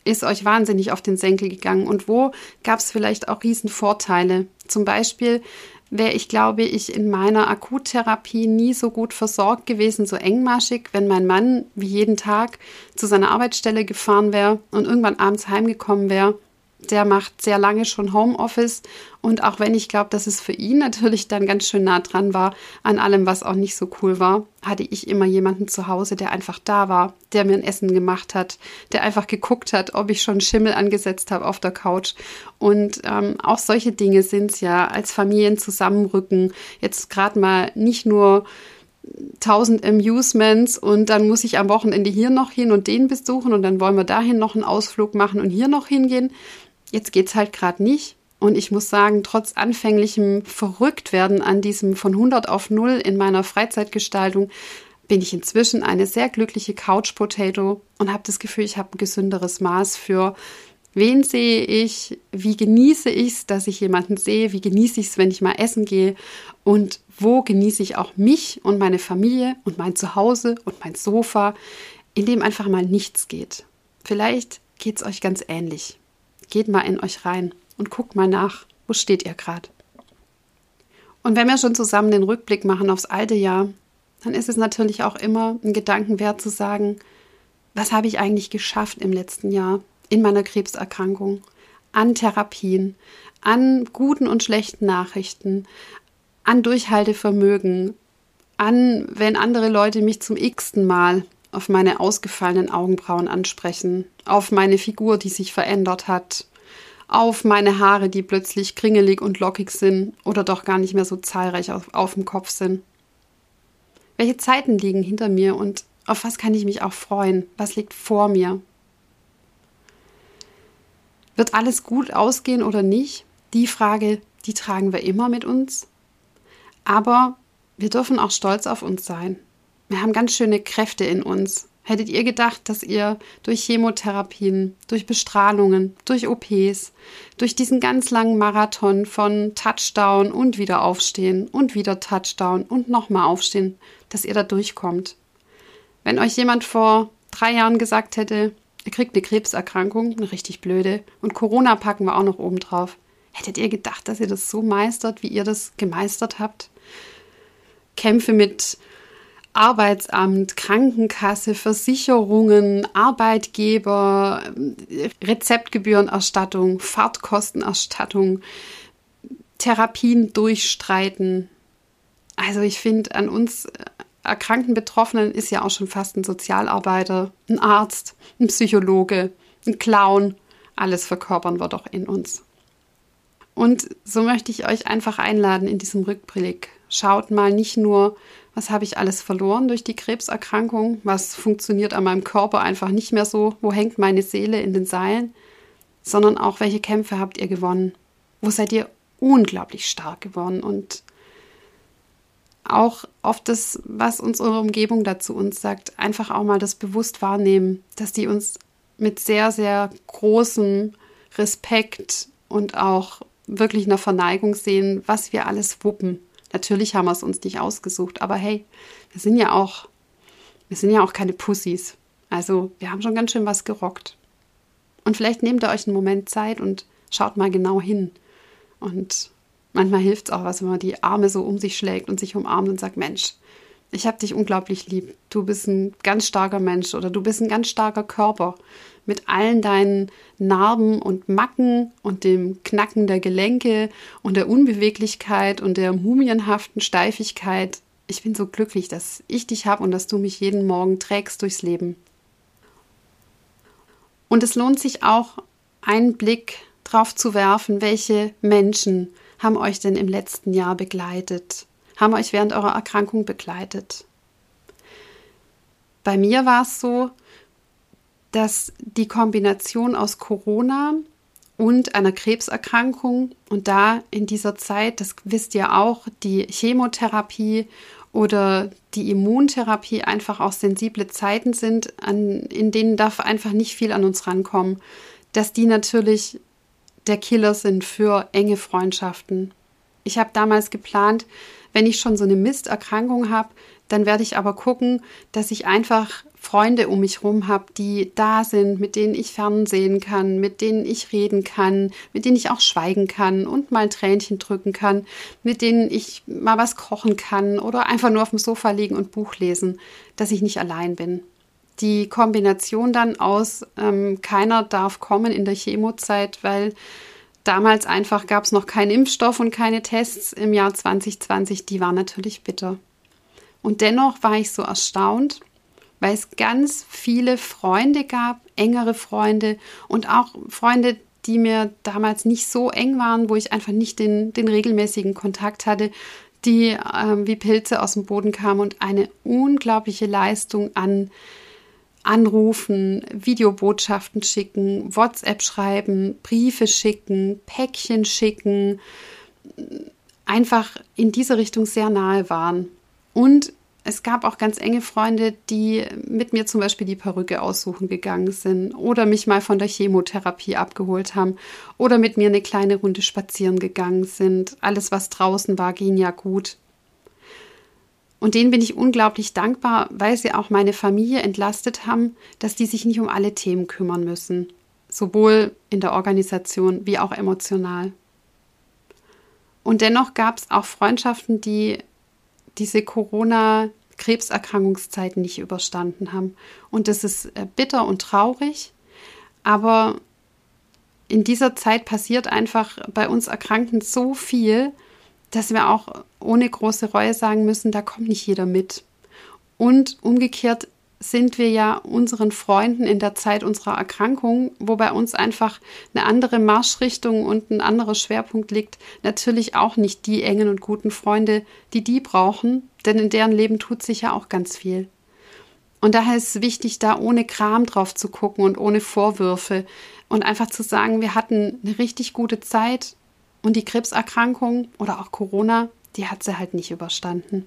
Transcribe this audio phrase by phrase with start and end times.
[0.06, 2.32] ist euch wahnsinnig auf den Senkel gegangen und wo
[2.64, 4.48] gab es vielleicht auch Riesenvorteile?
[4.68, 5.42] Zum Beispiel
[5.90, 11.08] wäre ich, glaube ich, in meiner Akuttherapie nie so gut versorgt gewesen, so engmaschig, wenn
[11.08, 12.58] mein Mann wie jeden Tag
[12.96, 16.38] zu seiner Arbeitsstelle gefahren wäre und irgendwann abends heimgekommen wäre
[16.92, 18.82] der macht sehr lange schon Homeoffice
[19.22, 22.34] und auch wenn ich glaube, dass es für ihn natürlich dann ganz schön nah dran
[22.34, 26.16] war an allem, was auch nicht so cool war, hatte ich immer jemanden zu Hause,
[26.16, 28.58] der einfach da war, der mir ein Essen gemacht hat,
[28.92, 32.14] der einfach geguckt hat, ob ich schon Schimmel angesetzt habe auf der Couch
[32.60, 36.54] und ähm, auch solche Dinge sind es ja als Familien zusammenrücken.
[36.82, 38.46] Jetzt gerade mal nicht nur
[39.40, 43.62] tausend Amusements und dann muss ich am Wochenende hier noch hin und den besuchen und
[43.62, 46.32] dann wollen wir dahin noch einen Ausflug machen und hier noch hingehen.
[46.94, 48.16] Jetzt geht's halt gerade nicht.
[48.40, 53.44] Und ich muss sagen, trotz anfänglichem Verrücktwerden an diesem von 100 auf 0 in meiner
[53.44, 54.50] Freizeitgestaltung
[55.08, 58.98] bin ich inzwischen eine sehr glückliche Couch Potato und habe das Gefühl, ich habe ein
[58.98, 60.36] gesünderes Maß für
[60.94, 65.18] wen sehe ich, wie genieße ich es, dass ich jemanden sehe, wie genieße ich es,
[65.18, 66.16] wenn ich mal essen gehe
[66.64, 71.56] und wo genieße ich auch mich und meine Familie und mein Zuhause und mein Sofa,
[72.14, 73.66] in dem einfach mal nichts geht.
[74.04, 75.98] Vielleicht geht es euch ganz ähnlich.
[76.54, 79.70] Geht mal in euch rein und guckt mal nach, wo steht ihr gerade.
[81.24, 83.70] Und wenn wir schon zusammen den Rückblick machen aufs alte Jahr,
[84.24, 87.00] dann ist es natürlich auch immer ein Gedanken wert zu sagen,
[87.74, 89.80] was habe ich eigentlich geschafft im letzten Jahr
[90.10, 91.42] in meiner Krebserkrankung,
[91.92, 92.94] an Therapien,
[93.42, 95.66] an guten und schlechten Nachrichten,
[96.44, 97.96] an Durchhaltevermögen,
[98.58, 104.78] an, wenn andere Leute mich zum x-ten Mal auf meine ausgefallenen Augenbrauen ansprechen, auf meine
[104.78, 106.46] Figur, die sich verändert hat,
[107.08, 111.16] auf meine Haare, die plötzlich kringelig und lockig sind oder doch gar nicht mehr so
[111.18, 112.82] zahlreich auf, auf dem Kopf sind.
[114.18, 117.46] Welche Zeiten liegen hinter mir und auf was kann ich mich auch freuen?
[117.58, 118.62] Was liegt vor mir?
[121.36, 123.26] Wird alles gut ausgehen oder nicht?
[123.54, 125.88] Die Frage, die tragen wir immer mit uns.
[126.86, 127.38] Aber
[127.78, 129.40] wir dürfen auch stolz auf uns sein.
[129.94, 131.70] Wir haben ganz schöne Kräfte in uns.
[131.84, 136.94] Hättet ihr gedacht, dass ihr durch Chemotherapien, durch Bestrahlungen, durch OPs,
[137.38, 143.28] durch diesen ganz langen Marathon von Touchdown und wieder aufstehen und wieder Touchdown und nochmal
[143.28, 143.78] aufstehen,
[144.10, 145.16] dass ihr da durchkommt?
[146.04, 148.52] Wenn euch jemand vor drei Jahren gesagt hätte,
[148.86, 152.98] ihr kriegt eine Krebserkrankung, eine richtig blöde, und Corona packen wir auch noch oben drauf,
[153.32, 156.72] hättet ihr gedacht, dass ihr das so meistert, wie ihr das gemeistert habt?
[157.96, 158.80] Kämpfe mit
[159.54, 164.42] Arbeitsamt, Krankenkasse, Versicherungen, Arbeitgeber,
[165.24, 168.42] Rezeptgebührenerstattung, Fahrtkostenerstattung,
[169.60, 171.50] Therapien durchstreiten.
[172.36, 173.68] Also ich finde, an uns
[174.24, 179.32] erkrankten Betroffenen ist ja auch schon fast ein Sozialarbeiter, ein Arzt, ein Psychologe,
[179.68, 180.36] ein Clown.
[180.76, 182.44] Alles verkörpern wir doch in uns.
[183.54, 186.70] Und so möchte ich euch einfach einladen in diesem Rückblick.
[186.94, 188.16] Schaut mal nicht nur,
[188.54, 193.12] was habe ich alles verloren durch die Krebserkrankung, was funktioniert an meinem Körper einfach nicht
[193.12, 195.34] mehr so, wo hängt meine Seele in den Seilen,
[196.04, 197.96] sondern auch, welche Kämpfe habt ihr gewonnen,
[198.42, 198.88] wo seid ihr
[199.20, 201.02] unglaublich stark geworden und
[202.64, 207.84] auch oft das, was unsere Umgebung dazu uns sagt, einfach auch mal das bewusst wahrnehmen,
[207.96, 208.60] dass die uns
[209.00, 210.94] mit sehr, sehr großem
[211.40, 216.20] Respekt und auch wirklich einer Verneigung sehen, was wir alles wuppen.
[216.54, 218.64] Natürlich haben wir es uns nicht ausgesucht, aber hey,
[219.12, 219.90] wir sind ja auch,
[220.70, 221.96] wir sind ja auch keine Pussys.
[222.30, 224.18] Also wir haben schon ganz schön was gerockt.
[225.04, 228.12] Und vielleicht nehmt ihr euch einen Moment Zeit und schaut mal genau hin.
[228.80, 229.32] Und
[229.74, 232.36] manchmal hilft es auch was, wenn man die Arme so um sich schlägt und sich
[232.36, 233.34] umarmt und sagt, Mensch,
[233.92, 235.16] ich habe dich unglaublich lieb.
[235.30, 238.56] Du bist ein ganz starker Mensch oder du bist ein ganz starker Körper
[239.06, 243.90] mit allen deinen Narben und Macken und dem Knacken der Gelenke
[244.22, 247.80] und der Unbeweglichkeit und der mumienhaften Steifigkeit.
[248.08, 251.42] Ich bin so glücklich, dass ich dich habe und dass du mich jeden Morgen trägst
[251.42, 251.96] durchs Leben.
[254.30, 255.38] Und es lohnt sich auch,
[255.82, 261.66] einen Blick drauf zu werfen, welche Menschen haben euch denn im letzten Jahr begleitet,
[261.98, 264.06] haben euch während eurer Erkrankung begleitet.
[266.04, 267.12] Bei mir war es so,
[268.34, 270.96] dass die Kombination aus Corona
[271.56, 273.32] und einer Krebserkrankung.
[273.50, 277.68] Und da in dieser Zeit, das wisst ihr auch, die Chemotherapie
[278.12, 283.92] oder die Immuntherapie einfach auch sensible Zeiten sind, an, in denen darf einfach nicht viel
[283.92, 284.82] an uns rankommen,
[285.32, 286.40] dass die natürlich
[287.08, 289.54] der Killer sind für enge Freundschaften.
[290.04, 291.26] Ich habe damals geplant,
[291.74, 293.50] wenn ich schon so eine Misterkrankung habe,
[293.88, 298.44] dann werde ich aber gucken, dass ich einfach Freunde um mich herum habe, die da
[298.44, 302.60] sind, mit denen ich fernsehen kann, mit denen ich reden kann, mit denen ich auch
[302.60, 305.06] schweigen kann und mal ein Tränchen drücken kann,
[305.44, 309.12] mit denen ich mal was kochen kann oder einfach nur auf dem Sofa liegen und
[309.12, 309.80] Buch lesen,
[310.16, 311.24] dass ich nicht allein bin.
[311.80, 316.74] Die Kombination dann aus ähm, keiner darf kommen in der Chemozeit, weil
[317.44, 321.92] damals einfach gab es noch keinen Impfstoff und keine Tests im Jahr 2020, die war
[321.92, 322.78] natürlich bitter.
[323.62, 325.40] Und dennoch war ich so erstaunt,
[326.00, 332.48] weil es ganz viele Freunde gab, engere Freunde und auch Freunde, die mir damals nicht
[332.48, 335.92] so eng waren, wo ich einfach nicht den, den regelmäßigen Kontakt hatte,
[336.44, 341.10] die äh, wie Pilze aus dem Boden kamen und eine unglaubliche Leistung an
[342.04, 348.80] Anrufen, Videobotschaften schicken, WhatsApp schreiben, Briefe schicken, Päckchen schicken,
[350.26, 352.68] einfach in diese Richtung sehr nahe waren.
[353.14, 353.54] Und
[353.86, 358.32] es gab auch ganz enge Freunde, die mit mir zum Beispiel die Perücke aussuchen gegangen
[358.32, 361.36] sind oder mich mal von der Chemotherapie abgeholt haben
[361.78, 364.56] oder mit mir eine kleine Runde spazieren gegangen sind.
[364.62, 366.58] Alles, was draußen war, ging ja gut.
[368.24, 372.68] Und denen bin ich unglaublich dankbar, weil sie auch meine Familie entlastet haben, dass die
[372.68, 374.48] sich nicht um alle Themen kümmern müssen,
[374.88, 377.92] sowohl in der Organisation wie auch emotional.
[379.62, 381.80] Und dennoch gab es auch Freundschaften, die
[382.58, 386.38] diese Corona-Krebserkrankungszeit nicht überstanden haben.
[386.72, 388.72] Und das ist äh, bitter und traurig,
[389.44, 390.00] aber
[391.10, 394.72] in dieser Zeit passiert einfach bei uns Erkrankten so viel,
[395.36, 395.88] dass wir auch
[396.20, 398.84] ohne große Reue sagen müssen, da kommt nicht jeder mit.
[399.58, 400.68] Und umgekehrt
[401.00, 405.60] sind wir ja unseren Freunden in der Zeit unserer Erkrankung, wo bei uns einfach
[405.94, 410.92] eine andere Marschrichtung und ein anderer Schwerpunkt liegt, natürlich auch nicht die engen und guten
[410.92, 411.44] Freunde,
[411.74, 414.88] die die brauchen, denn in deren Leben tut sich ja auch ganz viel.
[415.82, 419.66] Und daher ist es wichtig, da ohne Kram drauf zu gucken und ohne Vorwürfe
[420.08, 422.96] und einfach zu sagen, wir hatten eine richtig gute Zeit
[423.44, 427.46] und die Krebserkrankung oder auch Corona, die hat sie halt nicht überstanden.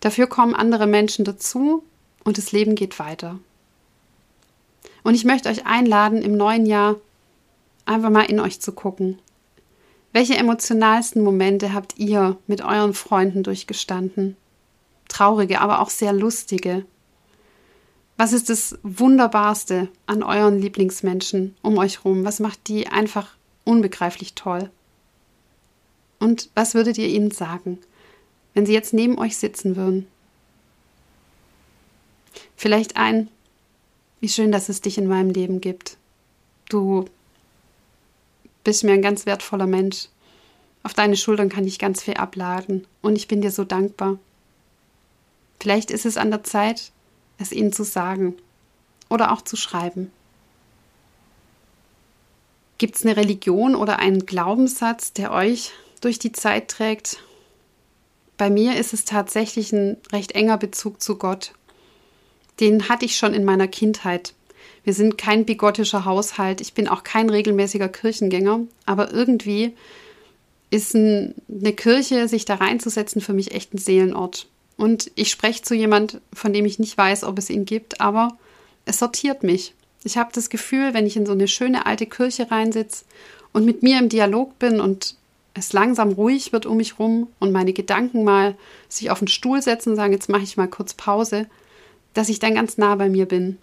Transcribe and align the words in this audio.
Dafür 0.00 0.28
kommen 0.28 0.54
andere 0.54 0.86
Menschen 0.86 1.24
dazu 1.24 1.82
und 2.22 2.38
das 2.38 2.52
Leben 2.52 2.76
geht 2.76 2.98
weiter. 3.00 3.40
Und 5.02 5.14
ich 5.14 5.24
möchte 5.24 5.48
euch 5.48 5.66
einladen, 5.66 6.22
im 6.22 6.36
neuen 6.36 6.66
Jahr 6.66 6.96
einfach 7.84 8.10
mal 8.10 8.30
in 8.30 8.38
euch 8.38 8.60
zu 8.60 8.72
gucken. 8.72 9.18
Welche 10.12 10.36
emotionalsten 10.36 11.22
Momente 11.22 11.72
habt 11.72 11.98
ihr 11.98 12.36
mit 12.46 12.62
euren 12.62 12.94
Freunden 12.94 13.42
durchgestanden? 13.42 14.36
Traurige, 15.08 15.60
aber 15.60 15.80
auch 15.80 15.90
sehr 15.90 16.12
lustige. 16.12 16.84
Was 18.16 18.32
ist 18.32 18.50
das 18.50 18.78
Wunderbarste 18.82 19.88
an 20.06 20.22
euren 20.22 20.60
Lieblingsmenschen 20.60 21.56
um 21.62 21.78
euch 21.78 21.98
herum? 21.98 22.24
Was 22.24 22.40
macht 22.40 22.68
die 22.68 22.88
einfach 22.88 23.37
unbegreiflich 23.68 24.34
toll? 24.34 24.70
Und 26.18 26.50
was 26.54 26.74
würdet 26.74 26.98
ihr 26.98 27.08
ihnen 27.08 27.30
sagen? 27.30 27.78
wenn 28.58 28.66
sie 28.66 28.72
jetzt 28.72 28.92
neben 28.92 29.18
euch 29.18 29.36
sitzen 29.36 29.76
würden. 29.76 30.08
Vielleicht 32.56 32.96
ein, 32.96 33.28
wie 34.18 34.28
schön, 34.28 34.50
dass 34.50 34.68
es 34.68 34.80
dich 34.80 34.98
in 34.98 35.06
meinem 35.06 35.30
Leben 35.30 35.60
gibt. 35.60 35.96
Du 36.68 37.04
bist 38.64 38.82
mir 38.82 38.94
ein 38.94 39.02
ganz 39.02 39.26
wertvoller 39.26 39.68
Mensch. 39.68 40.08
Auf 40.82 40.92
deine 40.92 41.16
Schultern 41.16 41.48
kann 41.48 41.68
ich 41.68 41.78
ganz 41.78 42.02
viel 42.02 42.14
abladen 42.14 42.84
und 43.00 43.14
ich 43.14 43.28
bin 43.28 43.42
dir 43.42 43.52
so 43.52 43.62
dankbar. 43.62 44.18
Vielleicht 45.60 45.92
ist 45.92 46.04
es 46.04 46.16
an 46.16 46.32
der 46.32 46.42
Zeit, 46.42 46.90
es 47.38 47.52
ihnen 47.52 47.72
zu 47.72 47.84
sagen 47.84 48.34
oder 49.08 49.30
auch 49.30 49.42
zu 49.42 49.54
schreiben. 49.54 50.10
Gibt 52.78 52.96
es 52.96 53.04
eine 53.04 53.16
Religion 53.16 53.74
oder 53.74 53.98
einen 53.98 54.26
Glaubenssatz, 54.26 55.12
der 55.12 55.32
euch 55.32 55.72
durch 56.00 56.18
die 56.18 56.32
Zeit 56.32 56.68
trägt 56.68 57.18
bei 58.38 58.48
mir 58.48 58.76
ist 58.76 58.94
es 58.94 59.04
tatsächlich 59.04 59.72
ein 59.72 59.98
recht 60.12 60.32
enger 60.32 60.56
Bezug 60.56 61.02
zu 61.02 61.16
Gott. 61.18 61.52
Den 62.60 62.88
hatte 62.88 63.04
ich 63.04 63.16
schon 63.16 63.34
in 63.34 63.44
meiner 63.44 63.68
Kindheit. 63.68 64.32
Wir 64.84 64.94
sind 64.94 65.18
kein 65.18 65.44
bigottischer 65.44 66.04
Haushalt. 66.04 66.60
Ich 66.60 66.72
bin 66.72 66.88
auch 66.88 67.02
kein 67.02 67.28
regelmäßiger 67.28 67.88
Kirchengänger. 67.88 68.60
Aber 68.86 69.12
irgendwie 69.12 69.74
ist 70.70 70.94
ein, 70.94 71.34
eine 71.48 71.72
Kirche, 71.72 72.28
sich 72.28 72.44
da 72.44 72.54
reinzusetzen, 72.54 73.20
für 73.20 73.32
mich 73.32 73.52
echt 73.52 73.74
ein 73.74 73.78
Seelenort. 73.78 74.46
Und 74.76 75.10
ich 75.16 75.30
spreche 75.30 75.62
zu 75.62 75.74
jemand, 75.74 76.20
von 76.32 76.52
dem 76.52 76.64
ich 76.64 76.78
nicht 76.78 76.96
weiß, 76.96 77.24
ob 77.24 77.38
es 77.38 77.50
ihn 77.50 77.64
gibt, 77.64 78.00
aber 78.00 78.38
es 78.84 78.98
sortiert 78.98 79.42
mich. 79.42 79.74
Ich 80.04 80.16
habe 80.16 80.30
das 80.32 80.50
Gefühl, 80.50 80.94
wenn 80.94 81.06
ich 81.06 81.16
in 81.16 81.26
so 81.26 81.32
eine 81.32 81.48
schöne 81.48 81.86
alte 81.86 82.06
Kirche 82.06 82.50
reinsitze 82.50 83.04
und 83.52 83.64
mit 83.64 83.82
mir 83.82 83.98
im 83.98 84.08
Dialog 84.08 84.58
bin 84.58 84.80
und 84.80 85.16
es 85.54 85.72
langsam 85.72 86.12
ruhig 86.12 86.52
wird 86.52 86.66
um 86.66 86.76
mich 86.76 86.98
rum 86.98 87.28
und 87.40 87.52
meine 87.52 87.72
Gedanken 87.72 88.24
mal 88.24 88.56
sich 88.88 89.10
auf 89.10 89.18
den 89.18 89.28
Stuhl 89.28 89.60
setzen 89.60 89.90
und 89.90 89.96
sagen, 89.96 90.12
jetzt 90.12 90.28
mache 90.28 90.42
ich 90.42 90.56
mal 90.56 90.68
kurz 90.68 90.94
Pause, 90.94 91.46
dass 92.14 92.28
ich 92.28 92.38
dann 92.38 92.54
ganz 92.54 92.78
nah 92.78 92.94
bei 92.94 93.08
mir 93.08 93.26
bin. 93.26 93.58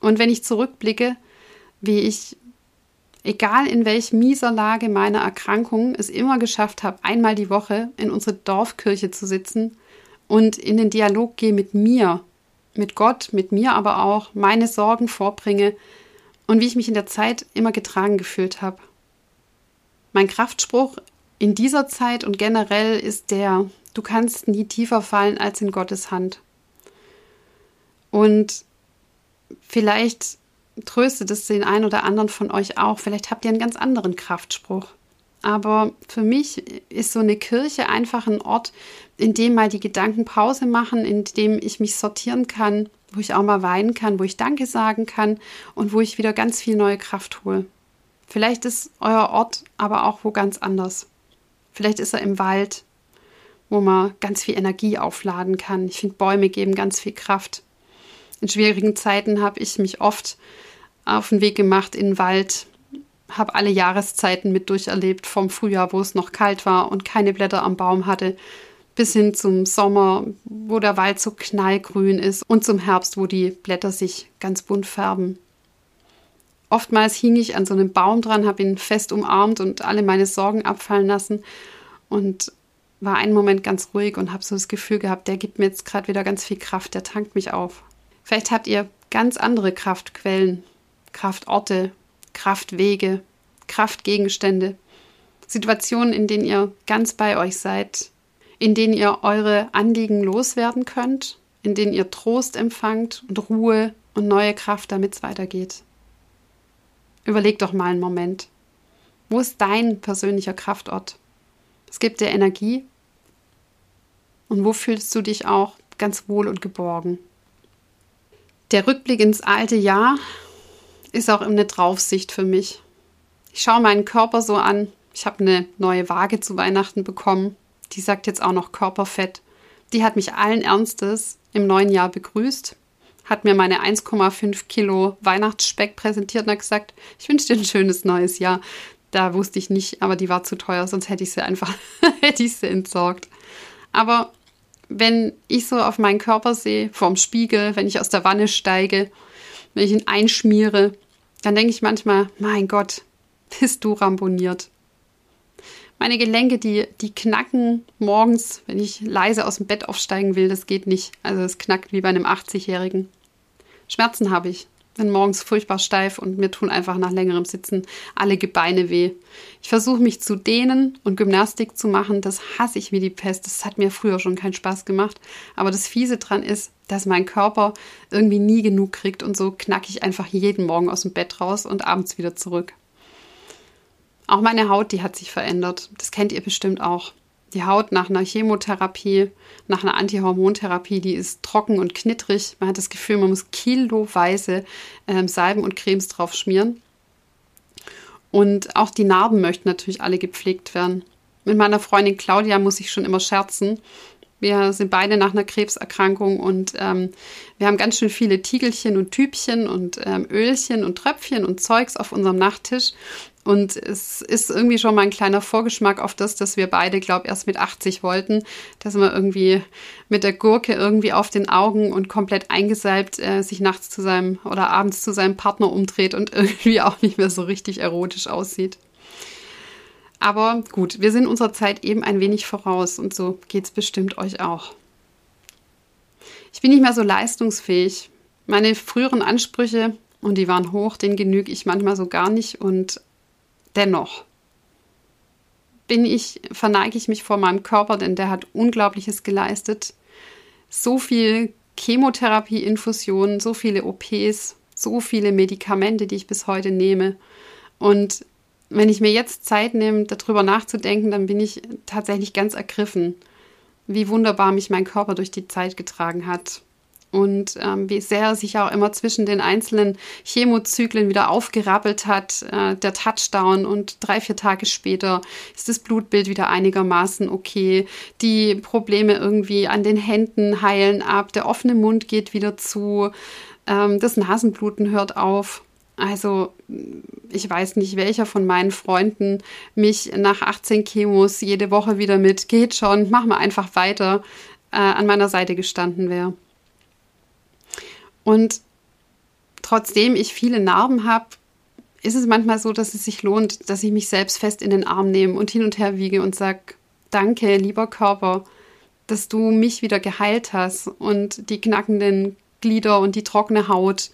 Und 0.00 0.18
wenn 0.18 0.30
ich 0.30 0.44
zurückblicke, 0.44 1.16
wie 1.80 2.00
ich, 2.00 2.36
egal 3.22 3.66
in 3.66 3.84
welch 3.84 4.12
mieser 4.12 4.50
Lage 4.50 4.88
meiner 4.88 5.20
Erkrankung, 5.20 5.94
es 5.94 6.08
immer 6.08 6.38
geschafft 6.38 6.82
habe, 6.82 6.98
einmal 7.02 7.34
die 7.34 7.50
Woche 7.50 7.90
in 7.96 8.10
unsere 8.10 8.34
Dorfkirche 8.34 9.10
zu 9.10 9.26
sitzen 9.26 9.76
und 10.26 10.56
in 10.56 10.78
den 10.78 10.90
Dialog 10.90 11.36
gehe 11.36 11.52
mit 11.52 11.74
mir, 11.74 12.24
mit 12.74 12.94
Gott, 12.94 13.30
mit 13.32 13.52
mir 13.52 13.72
aber 13.72 14.02
auch, 14.04 14.34
meine 14.34 14.68
Sorgen 14.68 15.08
vorbringe 15.08 15.74
und 16.46 16.60
wie 16.60 16.66
ich 16.66 16.76
mich 16.76 16.88
in 16.88 16.94
der 16.94 17.06
Zeit 17.06 17.46
immer 17.54 17.72
getragen 17.72 18.18
gefühlt 18.18 18.62
habe. 18.62 18.78
Mein 20.12 20.26
Kraftspruch 20.26 20.96
in 21.38 21.54
dieser 21.54 21.88
Zeit 21.88 22.24
und 22.24 22.38
generell 22.38 22.98
ist 22.98 23.30
der, 23.30 23.70
du 23.94 24.02
kannst 24.02 24.48
nie 24.48 24.66
tiefer 24.66 25.02
fallen 25.02 25.38
als 25.38 25.60
in 25.60 25.70
Gottes 25.70 26.10
Hand. 26.10 26.40
Und 28.10 28.64
vielleicht 29.60 30.38
tröstet 30.84 31.30
es 31.30 31.46
den 31.46 31.64
einen 31.64 31.84
oder 31.84 32.04
anderen 32.04 32.28
von 32.28 32.50
euch 32.50 32.78
auch. 32.78 32.98
Vielleicht 32.98 33.30
habt 33.30 33.44
ihr 33.44 33.50
einen 33.50 33.58
ganz 33.58 33.76
anderen 33.76 34.16
Kraftspruch. 34.16 34.88
Aber 35.42 35.92
für 36.06 36.22
mich 36.22 36.62
ist 36.90 37.12
so 37.12 37.20
eine 37.20 37.36
Kirche 37.36 37.88
einfach 37.88 38.26
ein 38.26 38.42
Ort, 38.42 38.72
in 39.16 39.34
dem 39.34 39.54
mal 39.54 39.68
die 39.68 39.80
Gedanken 39.80 40.24
Pause 40.24 40.66
machen, 40.66 41.04
in 41.04 41.24
dem 41.24 41.58
ich 41.62 41.80
mich 41.80 41.96
sortieren 41.96 42.46
kann, 42.46 42.88
wo 43.12 43.20
ich 43.20 43.34
auch 43.34 43.42
mal 43.42 43.62
weinen 43.62 43.94
kann, 43.94 44.18
wo 44.18 44.24
ich 44.24 44.36
Danke 44.36 44.66
sagen 44.66 45.06
kann 45.06 45.38
und 45.74 45.92
wo 45.92 46.00
ich 46.00 46.18
wieder 46.18 46.32
ganz 46.32 46.60
viel 46.60 46.76
neue 46.76 46.98
Kraft 46.98 47.44
hole. 47.44 47.66
Vielleicht 48.26 48.64
ist 48.64 48.92
euer 49.00 49.30
Ort 49.30 49.64
aber 49.76 50.04
auch 50.04 50.20
wo 50.22 50.30
ganz 50.30 50.58
anders. 50.58 51.08
Vielleicht 51.72 52.00
ist 52.00 52.14
er 52.14 52.20
im 52.20 52.38
Wald, 52.38 52.84
wo 53.68 53.80
man 53.80 54.12
ganz 54.20 54.44
viel 54.44 54.56
Energie 54.56 54.98
aufladen 54.98 55.56
kann. 55.56 55.86
Ich 55.86 56.00
finde, 56.00 56.16
Bäume 56.16 56.48
geben 56.48 56.74
ganz 56.74 57.00
viel 57.00 57.12
Kraft. 57.12 57.62
In 58.40 58.48
schwierigen 58.48 58.96
Zeiten 58.96 59.42
habe 59.42 59.60
ich 59.60 59.78
mich 59.78 60.00
oft 60.00 60.38
auf 61.04 61.30
den 61.30 61.40
Weg 61.40 61.56
gemacht 61.56 61.94
in 61.94 62.06
den 62.06 62.18
Wald, 62.18 62.66
habe 63.30 63.54
alle 63.54 63.70
Jahreszeiten 63.70 64.52
mit 64.52 64.70
durcherlebt, 64.70 65.26
vom 65.26 65.50
Frühjahr, 65.50 65.92
wo 65.92 66.00
es 66.00 66.14
noch 66.14 66.32
kalt 66.32 66.66
war 66.66 66.90
und 66.90 67.04
keine 67.04 67.32
Blätter 67.32 67.62
am 67.62 67.76
Baum 67.76 68.06
hatte, 68.06 68.36
bis 68.94 69.12
hin 69.12 69.34
zum 69.34 69.66
Sommer, 69.66 70.26
wo 70.44 70.78
der 70.78 70.96
Wald 70.96 71.20
so 71.20 71.30
knallgrün 71.30 72.18
ist 72.18 72.42
und 72.48 72.64
zum 72.64 72.78
Herbst, 72.78 73.16
wo 73.16 73.26
die 73.26 73.50
Blätter 73.50 73.92
sich 73.92 74.30
ganz 74.40 74.62
bunt 74.62 74.86
färben. 74.86 75.38
Oftmals 76.68 77.16
hing 77.16 77.36
ich 77.36 77.56
an 77.56 77.66
so 77.66 77.74
einem 77.74 77.92
Baum 77.92 78.22
dran, 78.22 78.46
habe 78.46 78.62
ihn 78.62 78.78
fest 78.78 79.10
umarmt 79.12 79.60
und 79.60 79.82
alle 79.82 80.02
meine 80.02 80.26
Sorgen 80.26 80.64
abfallen 80.64 81.06
lassen 81.06 81.42
und 82.08 82.52
war 83.00 83.16
einen 83.16 83.32
Moment 83.32 83.62
ganz 83.62 83.88
ruhig 83.94 84.16
und 84.16 84.32
habe 84.32 84.44
so 84.44 84.54
das 84.54 84.68
Gefühl 84.68 84.98
gehabt, 84.98 85.26
der 85.26 85.36
gibt 85.36 85.58
mir 85.58 85.64
jetzt 85.66 85.84
gerade 85.84 86.06
wieder 86.06 86.22
ganz 86.22 86.44
viel 86.44 86.58
Kraft, 86.58 86.94
der 86.94 87.02
tankt 87.02 87.34
mich 87.34 87.52
auf. 87.52 87.82
Vielleicht 88.22 88.50
habt 88.50 88.66
ihr 88.66 88.88
ganz 89.10 89.36
andere 89.36 89.72
Kraftquellen, 89.72 90.62
Kraftorte, 91.12 91.90
Kraftwege, 92.40 93.20
Kraftgegenstände, 93.66 94.78
Situationen, 95.46 96.14
in 96.14 96.26
denen 96.26 96.46
ihr 96.46 96.72
ganz 96.86 97.12
bei 97.12 97.36
euch 97.36 97.58
seid, 97.58 98.10
in 98.58 98.74
denen 98.74 98.94
ihr 98.94 99.18
eure 99.20 99.68
Anliegen 99.72 100.22
loswerden 100.22 100.86
könnt, 100.86 101.38
in 101.62 101.74
denen 101.74 101.92
ihr 101.92 102.10
Trost 102.10 102.56
empfangt 102.56 103.24
und 103.28 103.50
Ruhe 103.50 103.94
und 104.14 104.26
neue 104.26 104.54
Kraft, 104.54 104.90
damit 104.90 105.16
es 105.16 105.22
weitergeht. 105.22 105.82
Überleg 107.26 107.58
doch 107.58 107.74
mal 107.74 107.90
einen 107.90 108.00
Moment. 108.00 108.48
Wo 109.28 109.38
ist 109.38 109.60
dein 109.60 110.00
persönlicher 110.00 110.54
Kraftort? 110.54 111.16
Es 111.90 111.98
gibt 111.98 112.22
dir 112.22 112.28
Energie. 112.28 112.86
Und 114.48 114.64
wo 114.64 114.72
fühlst 114.72 115.14
du 115.14 115.20
dich 115.20 115.44
auch 115.44 115.74
ganz 115.98 116.24
wohl 116.26 116.48
und 116.48 116.62
geborgen? 116.62 117.18
Der 118.70 118.86
Rückblick 118.86 119.20
ins 119.20 119.42
alte 119.42 119.76
Jahr 119.76 120.16
ist 121.12 121.30
auch 121.30 121.40
eine 121.40 121.64
Draufsicht 121.64 122.32
für 122.32 122.44
mich. 122.44 122.82
Ich 123.52 123.62
schaue 123.62 123.80
meinen 123.80 124.04
Körper 124.04 124.42
so 124.42 124.56
an. 124.56 124.88
Ich 125.12 125.26
habe 125.26 125.40
eine 125.40 125.66
neue 125.78 126.08
Waage 126.08 126.40
zu 126.40 126.56
Weihnachten 126.56 127.04
bekommen. 127.04 127.56
Die 127.92 128.00
sagt 128.00 128.26
jetzt 128.26 128.42
auch 128.42 128.52
noch 128.52 128.72
Körperfett. 128.72 129.42
Die 129.92 130.04
hat 130.04 130.16
mich 130.16 130.34
allen 130.34 130.62
Ernstes 130.62 131.38
im 131.52 131.66
neuen 131.66 131.90
Jahr 131.90 132.08
begrüßt 132.08 132.76
hat 133.30 133.44
mir 133.44 133.54
meine 133.54 133.82
1,5 133.84 134.64
Kilo 134.68 135.16
Weihnachtsspeck 135.20 135.94
präsentiert 135.94 136.44
und 136.44 136.50
hat 136.50 136.58
gesagt, 136.58 136.92
ich 137.18 137.28
wünsche 137.28 137.46
dir 137.46 137.60
ein 137.60 137.64
schönes 137.64 138.04
neues 138.04 138.40
Jahr. 138.40 138.60
Da 139.12 139.34
wusste 139.34 139.60
ich 139.60 139.70
nicht, 139.70 140.02
aber 140.02 140.16
die 140.16 140.28
war 140.28 140.42
zu 140.42 140.58
teuer, 140.58 140.88
sonst 140.88 141.08
hätte 141.08 141.22
ich 141.22 141.32
sie 141.32 141.42
einfach, 141.42 141.72
hätte 142.20 142.42
ich 142.42 142.56
sie 142.56 142.66
entsorgt. 142.66 143.28
Aber 143.92 144.32
wenn 144.88 145.32
ich 145.46 145.68
so 145.68 145.80
auf 145.80 145.98
meinen 145.98 146.18
Körper 146.18 146.56
sehe, 146.56 146.90
vorm 146.92 147.14
Spiegel, 147.14 147.76
wenn 147.76 147.86
ich 147.86 148.00
aus 148.00 148.08
der 148.08 148.24
Wanne 148.24 148.48
steige, 148.48 149.10
wenn 149.74 149.84
ich 149.84 149.92
ihn 149.92 150.06
einschmiere, 150.06 150.92
dann 151.42 151.54
denke 151.54 151.70
ich 151.70 151.82
manchmal, 151.82 152.28
mein 152.38 152.68
Gott, 152.68 153.02
bist 153.60 153.84
du 153.84 153.92
ramponiert. 153.92 154.70
Meine 155.98 156.16
Gelenke, 156.16 156.58
die, 156.58 156.86
die 157.02 157.14
knacken 157.14 157.84
morgens, 157.98 158.62
wenn 158.66 158.78
ich 158.78 159.02
leise 159.02 159.46
aus 159.46 159.56
dem 159.56 159.66
Bett 159.66 159.86
aufsteigen 159.88 160.34
will, 160.34 160.48
das 160.48 160.66
geht 160.66 160.86
nicht. 160.86 161.12
Also 161.22 161.42
es 161.42 161.58
knackt 161.58 161.92
wie 161.92 162.00
bei 162.00 162.08
einem 162.08 162.24
80-Jährigen. 162.24 163.08
Schmerzen 163.86 164.30
habe 164.30 164.48
ich. 164.48 164.66
Bin 165.00 165.08
morgens 165.08 165.42
furchtbar 165.42 165.78
steif 165.78 166.18
und 166.18 166.36
mir 166.36 166.50
tun 166.50 166.68
einfach 166.68 166.98
nach 166.98 167.10
längerem 167.10 167.46
Sitzen 167.46 167.86
alle 168.14 168.36
Gebeine 168.36 168.90
weh. 168.90 169.12
Ich 169.62 169.70
versuche 169.70 170.02
mich 170.02 170.20
zu 170.20 170.36
dehnen 170.36 170.98
und 171.04 171.16
Gymnastik 171.16 171.74
zu 171.74 171.88
machen. 171.88 172.20
Das 172.20 172.42
hasse 172.58 172.78
ich 172.78 172.92
wie 172.92 173.00
die 173.00 173.08
Pest. 173.08 173.46
Das 173.46 173.64
hat 173.64 173.78
mir 173.78 173.90
früher 173.90 174.18
schon 174.18 174.34
keinen 174.34 174.52
Spaß 174.52 174.84
gemacht. 174.84 175.18
Aber 175.56 175.70
das 175.70 175.88
Fiese 175.88 176.18
dran 176.18 176.42
ist, 176.42 176.72
dass 176.86 177.06
mein 177.06 177.24
Körper 177.24 177.72
irgendwie 178.10 178.40
nie 178.40 178.60
genug 178.60 178.92
kriegt 178.92 179.22
und 179.22 179.38
so 179.38 179.52
knacke 179.52 179.88
ich 179.88 180.02
einfach 180.02 180.26
jeden 180.26 180.66
Morgen 180.66 180.90
aus 180.90 181.00
dem 181.00 181.14
Bett 181.14 181.40
raus 181.40 181.64
und 181.64 181.86
abends 181.86 182.18
wieder 182.18 182.36
zurück. 182.36 182.74
Auch 184.26 184.42
meine 184.42 184.68
Haut, 184.68 184.92
die 184.92 185.00
hat 185.00 185.16
sich 185.16 185.30
verändert. 185.30 185.88
Das 185.96 186.10
kennt 186.10 186.30
ihr 186.30 186.42
bestimmt 186.42 186.82
auch. 186.82 187.14
Die 187.54 187.64
Haut 187.64 187.90
nach 187.90 188.10
einer 188.10 188.24
Chemotherapie, 188.24 189.30
nach 189.66 189.82
einer 189.82 189.96
Antihormontherapie, 189.96 191.00
die 191.00 191.14
ist 191.14 191.42
trocken 191.42 191.78
und 191.78 191.94
knittrig. 191.94 192.56
Man 192.60 192.68
hat 192.68 192.78
das 192.78 192.90
Gefühl, 192.90 193.18
man 193.18 193.30
muss 193.30 193.50
kiloweise 193.50 194.64
ähm, 195.08 195.26
Salben 195.26 195.64
und 195.64 195.76
Cremes 195.76 196.08
drauf 196.08 196.34
schmieren. 196.34 196.80
Und 198.30 198.76
auch 198.76 198.90
die 198.90 199.04
Narben 199.04 199.40
möchten 199.40 199.68
natürlich 199.68 200.00
alle 200.00 200.18
gepflegt 200.18 200.74
werden. 200.74 201.04
Mit 201.44 201.56
meiner 201.56 201.80
Freundin 201.80 202.16
Claudia 202.16 202.58
muss 202.58 202.78
ich 202.78 202.92
schon 202.92 203.04
immer 203.04 203.18
scherzen. 203.18 203.80
Wir 204.40 204.72
sind 204.72 204.90
beide 204.90 205.18
nach 205.18 205.32
einer 205.32 205.44
Krebserkrankung 205.44 206.40
und 206.40 206.72
ähm, 206.78 207.10
wir 207.58 207.66
haben 207.66 207.76
ganz 207.76 207.98
schön 207.98 208.08
viele 208.08 208.40
Tiegelchen 208.40 208.96
und 208.96 209.10
Tübchen 209.10 209.68
und 209.68 210.00
ähm, 210.04 210.26
Ölchen 210.30 210.82
und 210.82 210.96
Tröpfchen 210.96 211.44
und 211.44 211.60
Zeugs 211.60 211.96
auf 211.96 212.12
unserem 212.12 212.36
Nachttisch. 212.36 212.92
Und 213.42 213.74
es 213.74 214.20
ist 214.20 214.50
irgendwie 214.50 214.78
schon 214.78 214.94
mal 214.94 215.02
ein 215.02 215.10
kleiner 215.10 215.40
Vorgeschmack 215.40 215.98
auf 215.98 216.14
das, 216.14 216.36
dass 216.36 216.58
wir 216.58 216.66
beide, 216.66 217.00
glaube 217.00 217.24
ich, 217.24 217.30
erst 217.30 217.46
mit 217.46 217.56
80 217.56 218.02
wollten, 218.02 218.42
dass 218.80 218.94
man 218.94 219.12
irgendwie 219.12 219.62
mit 220.10 220.24
der 220.24 220.34
Gurke 220.34 220.74
irgendwie 220.74 221.14
auf 221.14 221.30
den 221.30 221.48
Augen 221.48 221.92
und 221.92 222.08
komplett 222.08 222.50
eingesalbt 222.50 223.18
äh, 223.18 223.42
sich 223.42 223.60
nachts 223.60 223.88
zu 223.88 224.02
seinem 224.02 224.38
oder 224.44 224.68
abends 224.68 225.00
zu 225.00 225.12
seinem 225.12 225.36
Partner 225.36 225.72
umdreht 225.72 226.12
und 226.12 226.32
irgendwie 226.34 226.82
auch 226.82 227.00
nicht 227.00 227.16
mehr 227.16 227.30
so 227.30 227.42
richtig 227.42 227.80
erotisch 227.80 228.26
aussieht. 228.26 228.76
Aber 230.18 230.62
gut, 230.70 231.00
wir 231.00 231.10
sind 231.10 231.26
unserer 231.26 231.54
Zeit 231.54 231.82
eben 231.82 232.04
ein 232.04 232.20
wenig 232.20 232.44
voraus 232.44 232.98
und 232.98 233.14
so 233.14 233.38
geht 233.48 233.64
es 233.64 233.70
bestimmt 233.70 234.18
euch 234.18 234.40
auch. 234.40 234.74
Ich 236.52 236.60
bin 236.60 236.72
nicht 236.72 236.82
mehr 236.82 236.92
so 236.92 237.02
leistungsfähig. 237.02 238.10
Meine 238.46 238.74
früheren 238.74 239.22
Ansprüche, 239.22 239.94
und 240.20 240.36
die 240.36 240.48
waren 240.48 240.72
hoch, 240.72 240.96
denen 240.96 241.16
genüge 241.16 241.50
ich 241.50 241.66
manchmal 241.66 241.96
so 241.96 242.06
gar 242.06 242.28
nicht 242.28 242.60
und 242.60 243.00
dennoch 243.76 244.24
bin 245.86 246.04
ich, 246.04 246.40
verneige 246.52 246.96
ich 246.96 247.08
mich 247.08 247.24
vor 247.24 247.36
meinem 247.36 247.62
Körper, 247.62 247.96
denn 247.96 248.14
der 248.14 248.30
hat 248.30 248.46
Unglaubliches 248.52 249.22
geleistet. 249.24 249.94
So 250.68 250.98
viel 250.98 251.52
Chemotherapie-Infusionen, 251.76 253.40
so 253.40 253.54
viele 253.54 253.84
OPs, 253.84 254.56
so 254.74 255.00
viele 255.00 255.32
Medikamente, 255.32 256.06
die 256.06 256.14
ich 256.14 256.28
bis 256.28 256.46
heute 256.46 256.70
nehme. 256.70 257.16
Und 257.78 258.24
wenn 258.68 258.88
ich 258.88 259.00
mir 259.00 259.10
jetzt 259.10 259.46
Zeit 259.46 259.74
nehme, 259.74 260.04
darüber 260.04 260.44
nachzudenken, 260.44 261.10
dann 261.10 261.26
bin 261.26 261.40
ich 261.40 261.62
tatsächlich 261.86 262.32
ganz 262.32 262.54
ergriffen, 262.54 263.16
wie 263.88 264.06
wunderbar 264.06 264.52
mich 264.52 264.70
mein 264.70 264.84
Körper 264.84 265.16
durch 265.16 265.32
die 265.32 265.48
Zeit 265.48 265.76
getragen 265.76 266.26
hat 266.26 266.62
und 267.10 267.54
ähm, 267.60 267.90
wie 267.90 268.00
sehr 268.00 268.20
er 268.20 268.36
sich 268.36 268.56
auch 268.58 268.70
immer 268.70 268.92
zwischen 268.92 269.26
den 269.26 269.40
einzelnen 269.40 269.98
Chemozyklen 270.24 271.08
wieder 271.08 271.30
aufgerappelt 271.30 272.06
hat, 272.06 272.42
äh, 272.50 272.76
der 272.76 272.94
Touchdown 272.94 273.66
und 273.66 273.96
drei, 274.00 274.20
vier 274.20 274.36
Tage 274.36 274.66
später 274.66 275.20
ist 275.54 275.68
das 275.68 275.80
Blutbild 275.80 276.28
wieder 276.28 276.48
einigermaßen 276.48 277.28
okay, 277.28 277.86
die 278.20 278.54
Probleme 278.54 279.14
irgendwie 279.14 279.66
an 279.66 279.82
den 279.82 279.96
Händen 279.96 280.62
heilen 280.62 281.02
ab, 281.02 281.32
der 281.32 281.46
offene 281.46 281.74
Mund 281.74 282.06
geht 282.06 282.32
wieder 282.32 282.56
zu, 282.56 283.10
ähm, 283.66 283.98
das 283.98 284.16
Nasenbluten 284.16 284.90
hört 284.90 285.16
auf. 285.16 285.62
Also 285.96 286.54
ich 287.28 287.48
weiß 287.50 287.76
nicht, 287.76 287.96
welcher 287.96 288.24
von 288.24 288.46
meinen 288.46 288.70
Freunden 288.70 289.38
mich 289.74 290.12
nach 290.16 290.42
18 290.42 290.84
Chemos 290.84 291.40
jede 291.40 291.70
Woche 291.70 291.98
wieder 291.98 292.18
mit 292.18 292.48
geht 292.48 292.74
schon, 292.74 293.10
mach 293.10 293.26
mal 293.26 293.36
einfach 293.36 293.74
weiter 293.74 294.22
äh, 294.70 294.76
an 294.76 295.06
meiner 295.06 295.28
Seite 295.28 295.54
gestanden 295.54 296.08
wäre. 296.08 296.34
Und 298.24 298.60
trotzdem 299.62 300.16
ich 300.16 300.34
viele 300.34 300.60
Narben 300.60 301.04
habe, 301.04 301.26
ist 302.02 302.14
es 302.14 302.26
manchmal 302.26 302.58
so, 302.58 302.72
dass 302.72 302.94
es 302.94 303.04
sich 303.04 303.22
lohnt, 303.22 303.68
dass 303.68 303.82
ich 303.82 303.92
mich 303.92 304.08
selbst 304.08 304.38
fest 304.38 304.62
in 304.62 304.70
den 304.70 304.86
Arm 304.86 305.10
nehme 305.10 305.38
und 305.38 305.50
hin 305.50 305.64
und 305.64 305.78
her 305.78 305.98
wiege 305.98 306.22
und 306.22 306.34
sage, 306.34 306.60
danke, 307.10 307.56
lieber 307.56 307.86
Körper, 307.86 308.44
dass 309.06 309.28
du 309.28 309.50
mich 309.50 309.82
wieder 309.82 310.00
geheilt 310.00 310.52
hast 310.52 310.86
und 310.86 311.50
die 311.50 311.60
knackenden 311.60 312.36
Glieder 312.60 313.00
und 313.00 313.16
die 313.16 313.24
trockene 313.24 313.68
Haut. 313.68 314.10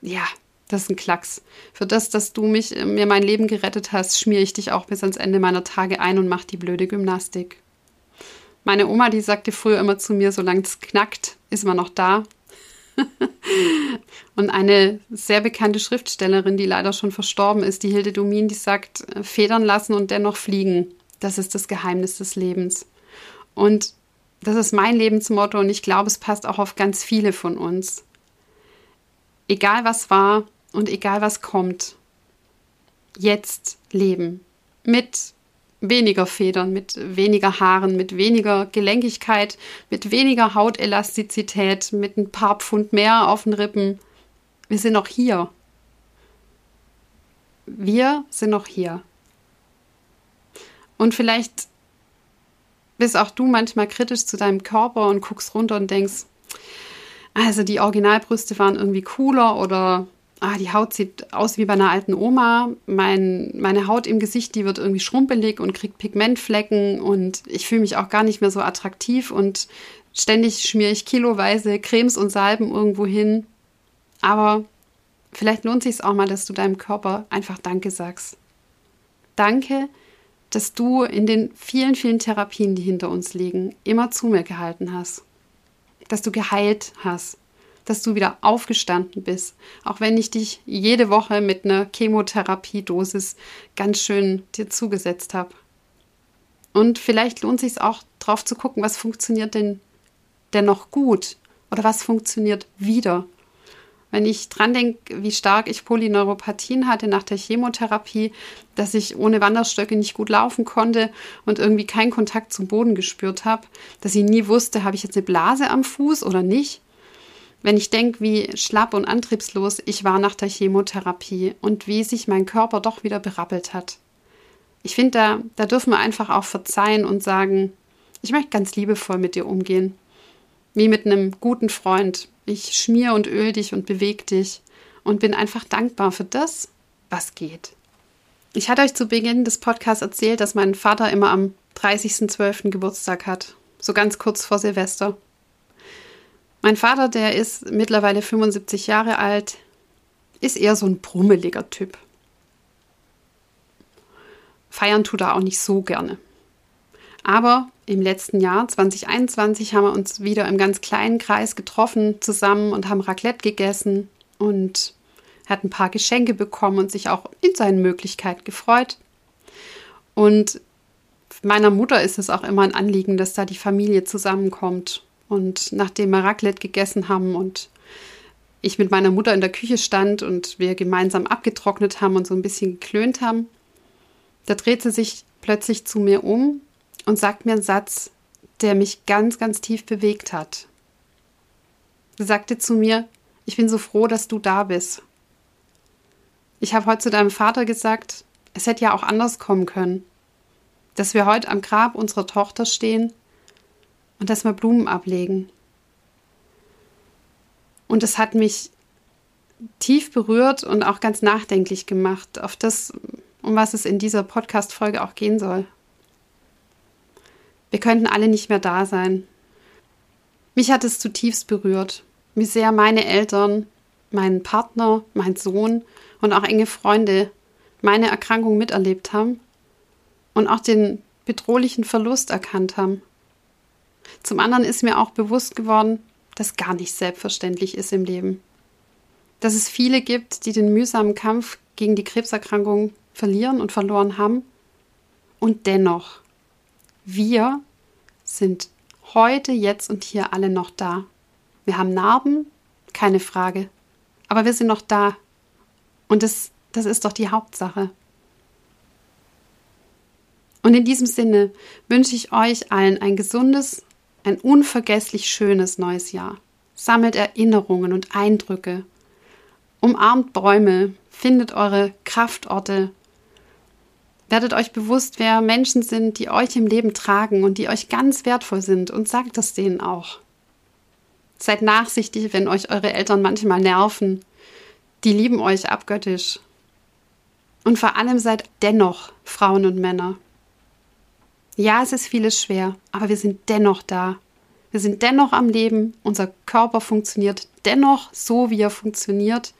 Ja, 0.00 0.24
das 0.68 0.82
ist 0.82 0.90
ein 0.90 0.96
Klacks. 0.96 1.42
Für 1.72 1.86
das, 1.86 2.10
dass 2.10 2.32
du 2.32 2.46
mich, 2.46 2.74
mir 2.84 3.06
mein 3.06 3.22
Leben 3.22 3.46
gerettet 3.46 3.92
hast, 3.92 4.18
schmiere 4.18 4.42
ich 4.42 4.52
dich 4.52 4.72
auch 4.72 4.86
bis 4.86 5.02
ans 5.02 5.16
Ende 5.16 5.38
meiner 5.38 5.62
Tage 5.62 6.00
ein 6.00 6.18
und 6.18 6.28
mach 6.28 6.44
die 6.44 6.56
blöde 6.56 6.86
Gymnastik. 6.86 7.58
Meine 8.64 8.88
Oma, 8.88 9.10
die 9.10 9.20
sagte 9.20 9.52
früher 9.52 9.78
immer 9.78 9.98
zu 9.98 10.14
mir, 10.14 10.32
solange 10.32 10.62
es 10.62 10.80
knackt, 10.80 11.36
ist 11.50 11.64
man 11.64 11.76
noch 11.76 11.90
da. 11.90 12.24
und 14.36 14.50
eine 14.50 15.00
sehr 15.10 15.40
bekannte 15.40 15.78
Schriftstellerin, 15.78 16.56
die 16.56 16.66
leider 16.66 16.92
schon 16.92 17.12
verstorben 17.12 17.62
ist, 17.62 17.82
die 17.82 17.90
Hilde 17.90 18.12
Domin, 18.12 18.48
die 18.48 18.54
sagt, 18.54 19.08
äh, 19.14 19.22
federn 19.22 19.64
lassen 19.64 19.94
und 19.94 20.10
dennoch 20.10 20.36
fliegen. 20.36 20.94
Das 21.20 21.38
ist 21.38 21.54
das 21.54 21.68
Geheimnis 21.68 22.18
des 22.18 22.36
Lebens. 22.36 22.86
Und 23.54 23.94
das 24.40 24.56
ist 24.56 24.72
mein 24.72 24.96
Lebensmotto 24.96 25.58
und 25.58 25.70
ich 25.70 25.82
glaube, 25.82 26.08
es 26.08 26.18
passt 26.18 26.46
auch 26.46 26.58
auf 26.58 26.76
ganz 26.76 27.02
viele 27.02 27.32
von 27.32 27.56
uns. 27.56 28.04
Egal 29.48 29.84
was 29.84 30.10
war 30.10 30.44
und 30.72 30.88
egal 30.88 31.20
was 31.20 31.40
kommt, 31.40 31.96
jetzt 33.18 33.78
leben. 33.92 34.40
Mit 34.84 35.33
weniger 35.88 36.26
Federn, 36.26 36.72
mit 36.72 36.98
weniger 37.16 37.60
Haaren, 37.60 37.96
mit 37.96 38.16
weniger 38.16 38.66
Gelenkigkeit, 38.66 39.58
mit 39.90 40.10
weniger 40.10 40.54
Hautelastizität, 40.54 41.92
mit 41.92 42.16
ein 42.16 42.30
paar 42.30 42.58
Pfund 42.58 42.92
mehr 42.92 43.28
auf 43.28 43.44
den 43.44 43.52
Rippen. 43.52 43.98
Wir 44.68 44.78
sind 44.78 44.92
noch 44.92 45.06
hier. 45.06 45.50
Wir 47.66 48.24
sind 48.30 48.50
noch 48.50 48.66
hier. 48.66 49.02
Und 50.96 51.14
vielleicht 51.14 51.68
bist 52.98 53.16
auch 53.16 53.30
du 53.30 53.46
manchmal 53.46 53.88
kritisch 53.88 54.26
zu 54.26 54.36
deinem 54.36 54.62
Körper 54.62 55.08
und 55.08 55.20
guckst 55.20 55.54
runter 55.54 55.76
und 55.76 55.90
denkst, 55.90 56.24
also 57.34 57.64
die 57.64 57.80
Originalbrüste 57.80 58.58
waren 58.58 58.76
irgendwie 58.76 59.02
cooler 59.02 59.56
oder 59.56 60.06
ah, 60.44 60.58
die 60.58 60.72
Haut 60.72 60.92
sieht 60.92 61.32
aus 61.32 61.56
wie 61.56 61.64
bei 61.64 61.72
einer 61.72 61.90
alten 61.90 62.12
Oma. 62.12 62.70
Mein, 62.86 63.50
meine 63.54 63.86
Haut 63.86 64.06
im 64.06 64.18
Gesicht, 64.18 64.54
die 64.54 64.64
wird 64.64 64.78
irgendwie 64.78 65.00
schrumpelig 65.00 65.58
und 65.58 65.72
kriegt 65.72 65.98
Pigmentflecken 65.98 67.00
und 67.00 67.42
ich 67.46 67.66
fühle 67.66 67.80
mich 67.80 67.96
auch 67.96 68.10
gar 68.10 68.22
nicht 68.22 68.40
mehr 68.42 68.50
so 68.50 68.60
attraktiv 68.60 69.30
und 69.30 69.68
ständig 70.12 70.62
schmiere 70.62 70.90
ich 70.90 71.06
kiloweise 71.06 71.78
Cremes 71.78 72.18
und 72.18 72.30
Salben 72.30 72.70
irgendwo 72.70 73.06
hin. 73.06 73.46
Aber 74.20 74.64
vielleicht 75.32 75.64
lohnt 75.64 75.82
sich 75.82 76.04
auch 76.04 76.14
mal, 76.14 76.28
dass 76.28 76.44
du 76.44 76.52
deinem 76.52 76.76
Körper 76.76 77.24
einfach 77.30 77.58
Danke 77.58 77.90
sagst. 77.90 78.36
Danke, 79.36 79.88
dass 80.50 80.74
du 80.74 81.04
in 81.04 81.26
den 81.26 81.52
vielen, 81.54 81.94
vielen 81.94 82.18
Therapien, 82.18 82.74
die 82.74 82.82
hinter 82.82 83.08
uns 83.08 83.34
liegen, 83.34 83.74
immer 83.82 84.10
zu 84.10 84.26
mir 84.26 84.42
gehalten 84.42 84.92
hast. 84.92 85.22
Dass 86.08 86.20
du 86.20 86.30
geheilt 86.30 86.92
hast. 87.02 87.38
Dass 87.84 88.02
du 88.02 88.14
wieder 88.14 88.38
aufgestanden 88.40 89.22
bist. 89.22 89.54
Auch 89.84 90.00
wenn 90.00 90.16
ich 90.16 90.30
dich 90.30 90.60
jede 90.64 91.10
Woche 91.10 91.40
mit 91.40 91.64
einer 91.64 91.86
Chemotherapiedosis 91.94 93.36
ganz 93.76 94.00
schön 94.00 94.42
dir 94.54 94.70
zugesetzt 94.70 95.34
habe. 95.34 95.50
Und 96.72 96.98
vielleicht 96.98 97.42
lohnt 97.42 97.60
sich 97.60 97.80
auch 97.80 98.02
drauf 98.18 98.44
zu 98.44 98.54
gucken, 98.56 98.82
was 98.82 98.96
funktioniert 98.96 99.54
denn, 99.54 99.80
denn 100.52 100.64
noch 100.64 100.90
gut 100.90 101.36
oder 101.70 101.84
was 101.84 102.02
funktioniert 102.02 102.66
wieder. 102.78 103.26
Wenn 104.14 104.26
ich 104.26 104.48
dran 104.48 104.72
denke, 104.72 105.24
wie 105.24 105.32
stark 105.32 105.68
ich 105.68 105.84
Polyneuropathien 105.84 106.86
hatte 106.86 107.08
nach 107.08 107.24
der 107.24 107.36
Chemotherapie, 107.36 108.30
dass 108.76 108.94
ich 108.94 109.16
ohne 109.16 109.40
Wanderstöcke 109.40 109.96
nicht 109.96 110.14
gut 110.14 110.28
laufen 110.28 110.64
konnte 110.64 111.10
und 111.46 111.58
irgendwie 111.58 111.84
keinen 111.84 112.12
Kontakt 112.12 112.52
zum 112.52 112.68
Boden 112.68 112.94
gespürt 112.94 113.44
habe, 113.44 113.66
dass 114.02 114.14
ich 114.14 114.22
nie 114.22 114.46
wusste, 114.46 114.84
habe 114.84 114.94
ich 114.94 115.02
jetzt 115.02 115.16
eine 115.16 115.24
Blase 115.24 115.68
am 115.68 115.82
Fuß 115.82 116.22
oder 116.22 116.44
nicht. 116.44 116.80
Wenn 117.64 117.78
ich 117.78 117.88
denke, 117.88 118.20
wie 118.20 118.54
schlapp 118.58 118.92
und 118.92 119.06
antriebslos 119.06 119.82
ich 119.86 120.04
war 120.04 120.18
nach 120.18 120.34
der 120.34 120.50
Chemotherapie 120.50 121.54
und 121.62 121.86
wie 121.86 122.04
sich 122.04 122.28
mein 122.28 122.44
Körper 122.44 122.80
doch 122.80 123.04
wieder 123.04 123.20
berappelt 123.20 123.72
hat. 123.72 123.96
Ich 124.82 124.94
finde, 124.94 125.10
da, 125.12 125.38
da 125.56 125.64
dürfen 125.64 125.88
wir 125.88 125.98
einfach 125.98 126.28
auch 126.28 126.44
verzeihen 126.44 127.06
und 127.06 127.22
sagen, 127.22 127.72
ich 128.20 128.32
möchte 128.32 128.50
ganz 128.50 128.76
liebevoll 128.76 129.16
mit 129.16 129.34
dir 129.34 129.46
umgehen. 129.46 129.94
Wie 130.74 130.88
mit 130.88 131.06
einem 131.06 131.40
guten 131.40 131.70
Freund, 131.70 132.28
ich 132.44 132.74
schmier 132.74 133.14
und 133.14 133.26
öl 133.26 133.52
dich 133.52 133.72
und 133.72 133.86
bewege 133.86 134.24
dich 134.24 134.60
und 135.02 135.20
bin 135.20 135.32
einfach 135.32 135.64
dankbar 135.64 136.12
für 136.12 136.24
das, 136.24 136.68
was 137.08 137.34
geht. 137.34 137.70
Ich 138.52 138.68
hatte 138.68 138.82
euch 138.82 138.92
zu 138.92 139.06
Beginn 139.06 139.42
des 139.42 139.56
Podcasts 139.56 140.02
erzählt, 140.02 140.40
dass 140.40 140.54
mein 140.54 140.74
Vater 140.74 141.10
immer 141.10 141.30
am 141.30 141.54
30.12. 141.78 142.68
Geburtstag 142.68 143.26
hat, 143.26 143.54
so 143.80 143.94
ganz 143.94 144.18
kurz 144.18 144.44
vor 144.44 144.58
Silvester. 144.58 145.16
Mein 146.64 146.76
Vater, 146.76 147.10
der 147.10 147.36
ist 147.36 147.70
mittlerweile 147.72 148.22
75 148.22 148.86
Jahre 148.86 149.18
alt, 149.18 149.58
ist 150.40 150.56
eher 150.56 150.76
so 150.76 150.86
ein 150.86 150.98
brummeliger 150.98 151.68
Typ. 151.68 151.98
Feiern 154.70 155.04
tut 155.04 155.20
er 155.20 155.36
auch 155.36 155.42
nicht 155.42 155.60
so 155.60 155.82
gerne. 155.82 156.16
Aber 157.22 157.68
im 157.84 158.00
letzten 158.00 158.40
Jahr, 158.40 158.66
2021, 158.66 159.74
haben 159.74 159.84
wir 159.84 159.92
uns 159.92 160.22
wieder 160.22 160.48
im 160.48 160.56
ganz 160.56 160.80
kleinen 160.80 161.18
Kreis 161.18 161.54
getroffen 161.54 162.22
zusammen 162.22 162.72
und 162.72 162.88
haben 162.88 163.02
Raclette 163.02 163.42
gegessen 163.42 164.08
und 164.38 164.94
hat 165.44 165.64
ein 165.64 165.70
paar 165.70 165.90
Geschenke 165.90 166.32
bekommen 166.32 166.78
und 166.78 166.90
sich 166.90 167.10
auch 167.10 167.26
in 167.42 167.54
seinen 167.54 167.82
Möglichkeiten 167.82 168.42
gefreut. 168.42 168.96
Und 170.14 170.62
meiner 171.42 171.68
Mutter 171.68 172.02
ist 172.02 172.18
es 172.18 172.30
auch 172.30 172.42
immer 172.42 172.62
ein 172.62 172.74
Anliegen, 172.74 173.18
dass 173.18 173.34
da 173.34 173.44
die 173.44 173.54
Familie 173.54 174.04
zusammenkommt. 174.04 175.02
Und 175.28 175.72
nachdem 175.72 176.10
wir 176.10 176.24
Raclette 176.24 176.60
gegessen 176.60 177.08
haben 177.08 177.34
und 177.34 177.68
ich 178.60 178.78
mit 178.78 178.90
meiner 178.90 179.10
Mutter 179.10 179.34
in 179.34 179.40
der 179.40 179.52
Küche 179.52 179.78
stand 179.78 180.22
und 180.22 180.58
wir 180.58 180.74
gemeinsam 180.74 181.26
abgetrocknet 181.26 182.00
haben 182.00 182.16
und 182.16 182.26
so 182.26 182.34
ein 182.34 182.42
bisschen 182.42 182.80
geklönt 182.80 183.20
haben, 183.20 183.48
da 184.46 184.54
dreht 184.54 184.82
sie 184.82 184.90
sich 184.90 185.24
plötzlich 185.40 185.86
zu 185.86 186.00
mir 186.00 186.24
um 186.24 186.60
und 187.06 187.18
sagt 187.18 187.46
mir 187.46 187.52
einen 187.52 187.62
Satz, 187.62 188.10
der 188.60 188.74
mich 188.74 189.06
ganz, 189.06 189.38
ganz 189.38 189.60
tief 189.60 189.84
bewegt 189.84 190.32
hat. 190.32 190.66
Sie 192.16 192.24
sagte 192.24 192.58
zu 192.58 192.74
mir, 192.74 193.08
ich 193.44 193.56
bin 193.56 193.68
so 193.68 193.78
froh, 193.78 194.06
dass 194.06 194.28
du 194.28 194.38
da 194.38 194.64
bist. 194.64 195.02
Ich 196.60 196.74
habe 196.74 196.86
heute 196.86 197.02
zu 197.02 197.10
deinem 197.10 197.30
Vater 197.30 197.64
gesagt, 197.64 198.24
es 198.54 198.66
hätte 198.66 198.84
ja 198.84 198.94
auch 198.94 199.02
anders 199.02 199.38
kommen 199.38 199.66
können. 199.66 200.04
Dass 200.94 201.12
wir 201.12 201.26
heute 201.26 201.48
am 201.48 201.60
Grab 201.60 201.94
unserer 201.94 202.26
Tochter 202.26 202.64
stehen 202.64 203.12
und 204.18 204.30
dass 204.30 204.44
wir 204.44 204.52
Blumen 204.52 204.88
ablegen. 204.88 205.48
Und 207.88 208.02
es 208.02 208.18
hat 208.18 208.34
mich 208.34 208.70
tief 209.78 210.12
berührt 210.12 210.64
und 210.64 210.82
auch 210.82 211.00
ganz 211.00 211.22
nachdenklich 211.22 211.86
gemacht 211.86 212.40
auf 212.40 212.56
das, 212.56 212.92
um 213.42 213.54
was 213.54 213.74
es 213.74 213.84
in 213.84 213.98
dieser 213.98 214.22
Podcast-Folge 214.22 215.02
auch 215.02 215.14
gehen 215.14 215.38
soll. 215.38 215.66
Wir 217.70 217.80
könnten 217.80 218.06
alle 218.06 218.28
nicht 218.28 218.48
mehr 218.48 218.58
da 218.58 218.86
sein. 218.86 219.26
Mich 220.54 220.70
hat 220.70 220.84
es 220.84 220.98
zutiefst 220.98 221.46
berührt, 221.46 222.04
wie 222.34 222.44
sehr 222.44 222.72
meine 222.72 223.04
Eltern, 223.04 223.66
mein 224.10 224.42
Partner, 224.42 225.04
mein 225.14 225.36
Sohn 225.36 225.82
und 226.20 226.32
auch 226.32 226.44
enge 226.44 226.66
Freunde 226.66 227.30
meine 227.82 228.08
Erkrankung 228.08 228.56
miterlebt 228.56 229.12
haben 229.12 229.40
und 230.32 230.48
auch 230.48 230.60
den 230.60 231.02
bedrohlichen 231.26 231.84
Verlust 231.84 232.30
erkannt 232.30 232.76
haben. 232.76 233.02
Zum 234.22 234.40
anderen 234.40 234.64
ist 234.64 234.82
mir 234.82 234.98
auch 234.98 235.10
bewusst 235.10 235.56
geworden, 235.56 236.02
dass 236.34 236.56
gar 236.56 236.74
nicht 236.74 236.92
selbstverständlich 236.92 237.76
ist 237.76 237.92
im 237.92 238.04
Leben. 238.04 238.42
Dass 239.40 239.54
es 239.54 239.68
viele 239.68 240.00
gibt, 240.00 240.46
die 240.46 240.52
den 240.52 240.72
mühsamen 240.72 241.14
Kampf 241.14 241.58
gegen 241.76 241.96
die 241.96 242.04
Krebserkrankung 242.04 242.92
verlieren 243.12 243.60
und 243.60 243.72
verloren 243.72 244.18
haben 244.18 244.42
und 245.38 245.66
dennoch 245.66 246.20
wir 247.04 247.60
sind 248.24 248.70
heute, 249.12 249.52
jetzt 249.52 249.90
und 249.90 250.04
hier 250.04 250.32
alle 250.32 250.48
noch 250.48 250.70
da. 250.70 251.04
Wir 251.66 251.76
haben 251.76 251.92
Narben, 251.92 252.50
keine 252.92 253.20
Frage. 253.20 253.68
Aber 254.28 254.44
wir 254.44 254.54
sind 254.54 254.66
noch 254.66 254.80
da. 254.80 255.16
Und 256.08 256.22
das, 256.22 256.50
das 256.72 256.86
ist 256.86 257.04
doch 257.04 257.12
die 257.12 257.28
Hauptsache. 257.28 257.90
Und 260.62 260.74
in 260.74 260.86
diesem 260.86 261.06
Sinne 261.06 261.52
wünsche 261.88 262.16
ich 262.16 262.32
euch 262.32 262.72
allen 262.72 263.02
ein 263.02 263.16
gesundes, 263.16 263.83
ein 264.24 264.40
unvergesslich 264.40 265.26
schönes 265.26 265.78
neues 265.78 266.12
Jahr. 266.12 266.38
Sammelt 266.74 267.14
Erinnerungen 267.14 267.92
und 267.92 268.16
Eindrücke. 268.16 268.84
Umarmt 269.80 270.32
Bäume, 270.32 270.94
findet 271.10 271.52
eure 271.52 271.92
Kraftorte, 272.04 272.90
Werdet 274.28 274.54
euch 274.54 274.72
bewusst, 274.72 275.18
wer 275.18 275.40
Menschen 275.40 275.82
sind, 275.82 276.18
die 276.18 276.30
euch 276.30 276.56
im 276.56 276.66
Leben 276.66 276.94
tragen 276.94 277.44
und 277.44 277.58
die 277.58 277.68
euch 277.68 277.88
ganz 277.88 278.24
wertvoll 278.24 278.62
sind 278.62 278.90
und 278.90 279.08
sagt 279.08 279.36
das 279.36 279.52
denen 279.52 279.80
auch. 279.80 280.18
Seid 281.38 281.62
nachsichtig, 281.62 282.32
wenn 282.32 282.48
euch 282.48 282.70
eure 282.70 282.92
Eltern 282.92 283.22
manchmal 283.22 283.60
nerven. 283.60 284.24
Die 285.04 285.12
lieben 285.12 285.40
euch 285.40 285.68
abgöttisch. 285.68 286.40
Und 287.64 287.78
vor 287.78 287.96
allem 287.96 288.18
seid 288.18 288.48
dennoch 288.62 289.12
Frauen 289.24 289.66
und 289.66 289.76
Männer. 289.76 290.16
Ja, 291.56 291.82
es 291.82 291.92
ist 291.92 292.06
vieles 292.06 292.42
schwer, 292.42 292.76
aber 292.90 293.08
wir 293.08 293.16
sind 293.16 293.48
dennoch 293.48 293.82
da. 293.82 294.16
Wir 294.70 294.80
sind 294.80 295.02
dennoch 295.02 295.32
am 295.32 295.48
Leben, 295.48 295.94
unser 296.02 296.32
Körper 296.46 296.80
funktioniert 296.80 297.46
dennoch 297.64 298.12
so, 298.12 298.50
wie 298.50 298.60
er 298.60 298.70
funktioniert. 298.70 299.54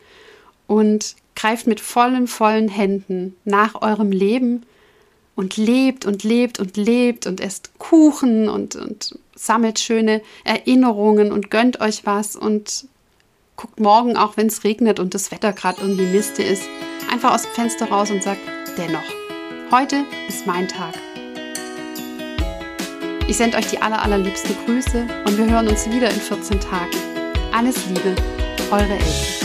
Und 0.67 1.15
greift 1.37 1.67
mit 1.67 1.81
vollen, 1.81 2.27
vollen 2.27 2.69
Händen 2.69 3.37
nach 3.45 3.81
eurem 3.83 4.13
Leben 4.13 4.65
und 5.37 5.57
lebt 5.57 6.05
und 6.05 6.23
lebt 6.25 6.59
und 6.59 6.77
lebt 6.77 7.27
und 7.27 7.41
esst 7.41 7.79
Kuchen 7.79 8.49
und, 8.49 8.77
und 8.77 9.19
sammelt 9.35 9.79
schöne 9.79 10.23
Erinnerungen 10.45 11.33
und 11.33 11.51
gönnt 11.51 11.81
euch 11.81 12.07
was 12.07 12.37
und 12.37 12.87
guckt 13.57 13.81
morgen, 13.81 14.17
auch 14.17 14.37
wenn 14.37 14.47
es 14.47 14.65
regnet 14.65 15.01
und 15.01 15.15
das 15.15 15.31
Wetter 15.31 15.53
gerade 15.53 15.81
irgendwie 15.81 16.07
Miste 16.07 16.43
ist, 16.43 16.65
einfach 17.11 17.35
aus 17.35 17.43
dem 17.43 17.53
Fenster 17.53 17.89
raus 17.89 18.11
und 18.11 18.23
sagt, 18.23 18.41
dennoch, 18.79 19.03
heute 19.71 20.05
ist 20.29 20.47
mein 20.47 20.69
Tag. 20.69 20.95
Ich 23.27 23.39
sende 23.39 23.57
euch 23.57 23.67
die 23.67 23.81
aller, 23.81 24.03
allerliebsten 24.03 24.55
Grüße 24.67 25.07
und 25.27 25.39
wir 25.39 25.49
hören 25.49 25.69
uns 25.69 25.89
wieder 25.91 26.11
in 26.11 26.21
14 26.21 26.61
Tagen. 26.61 26.91
Alles 27.53 27.87
Liebe, 27.87 28.15
eure 28.71 28.93
Eltern. 28.93 29.44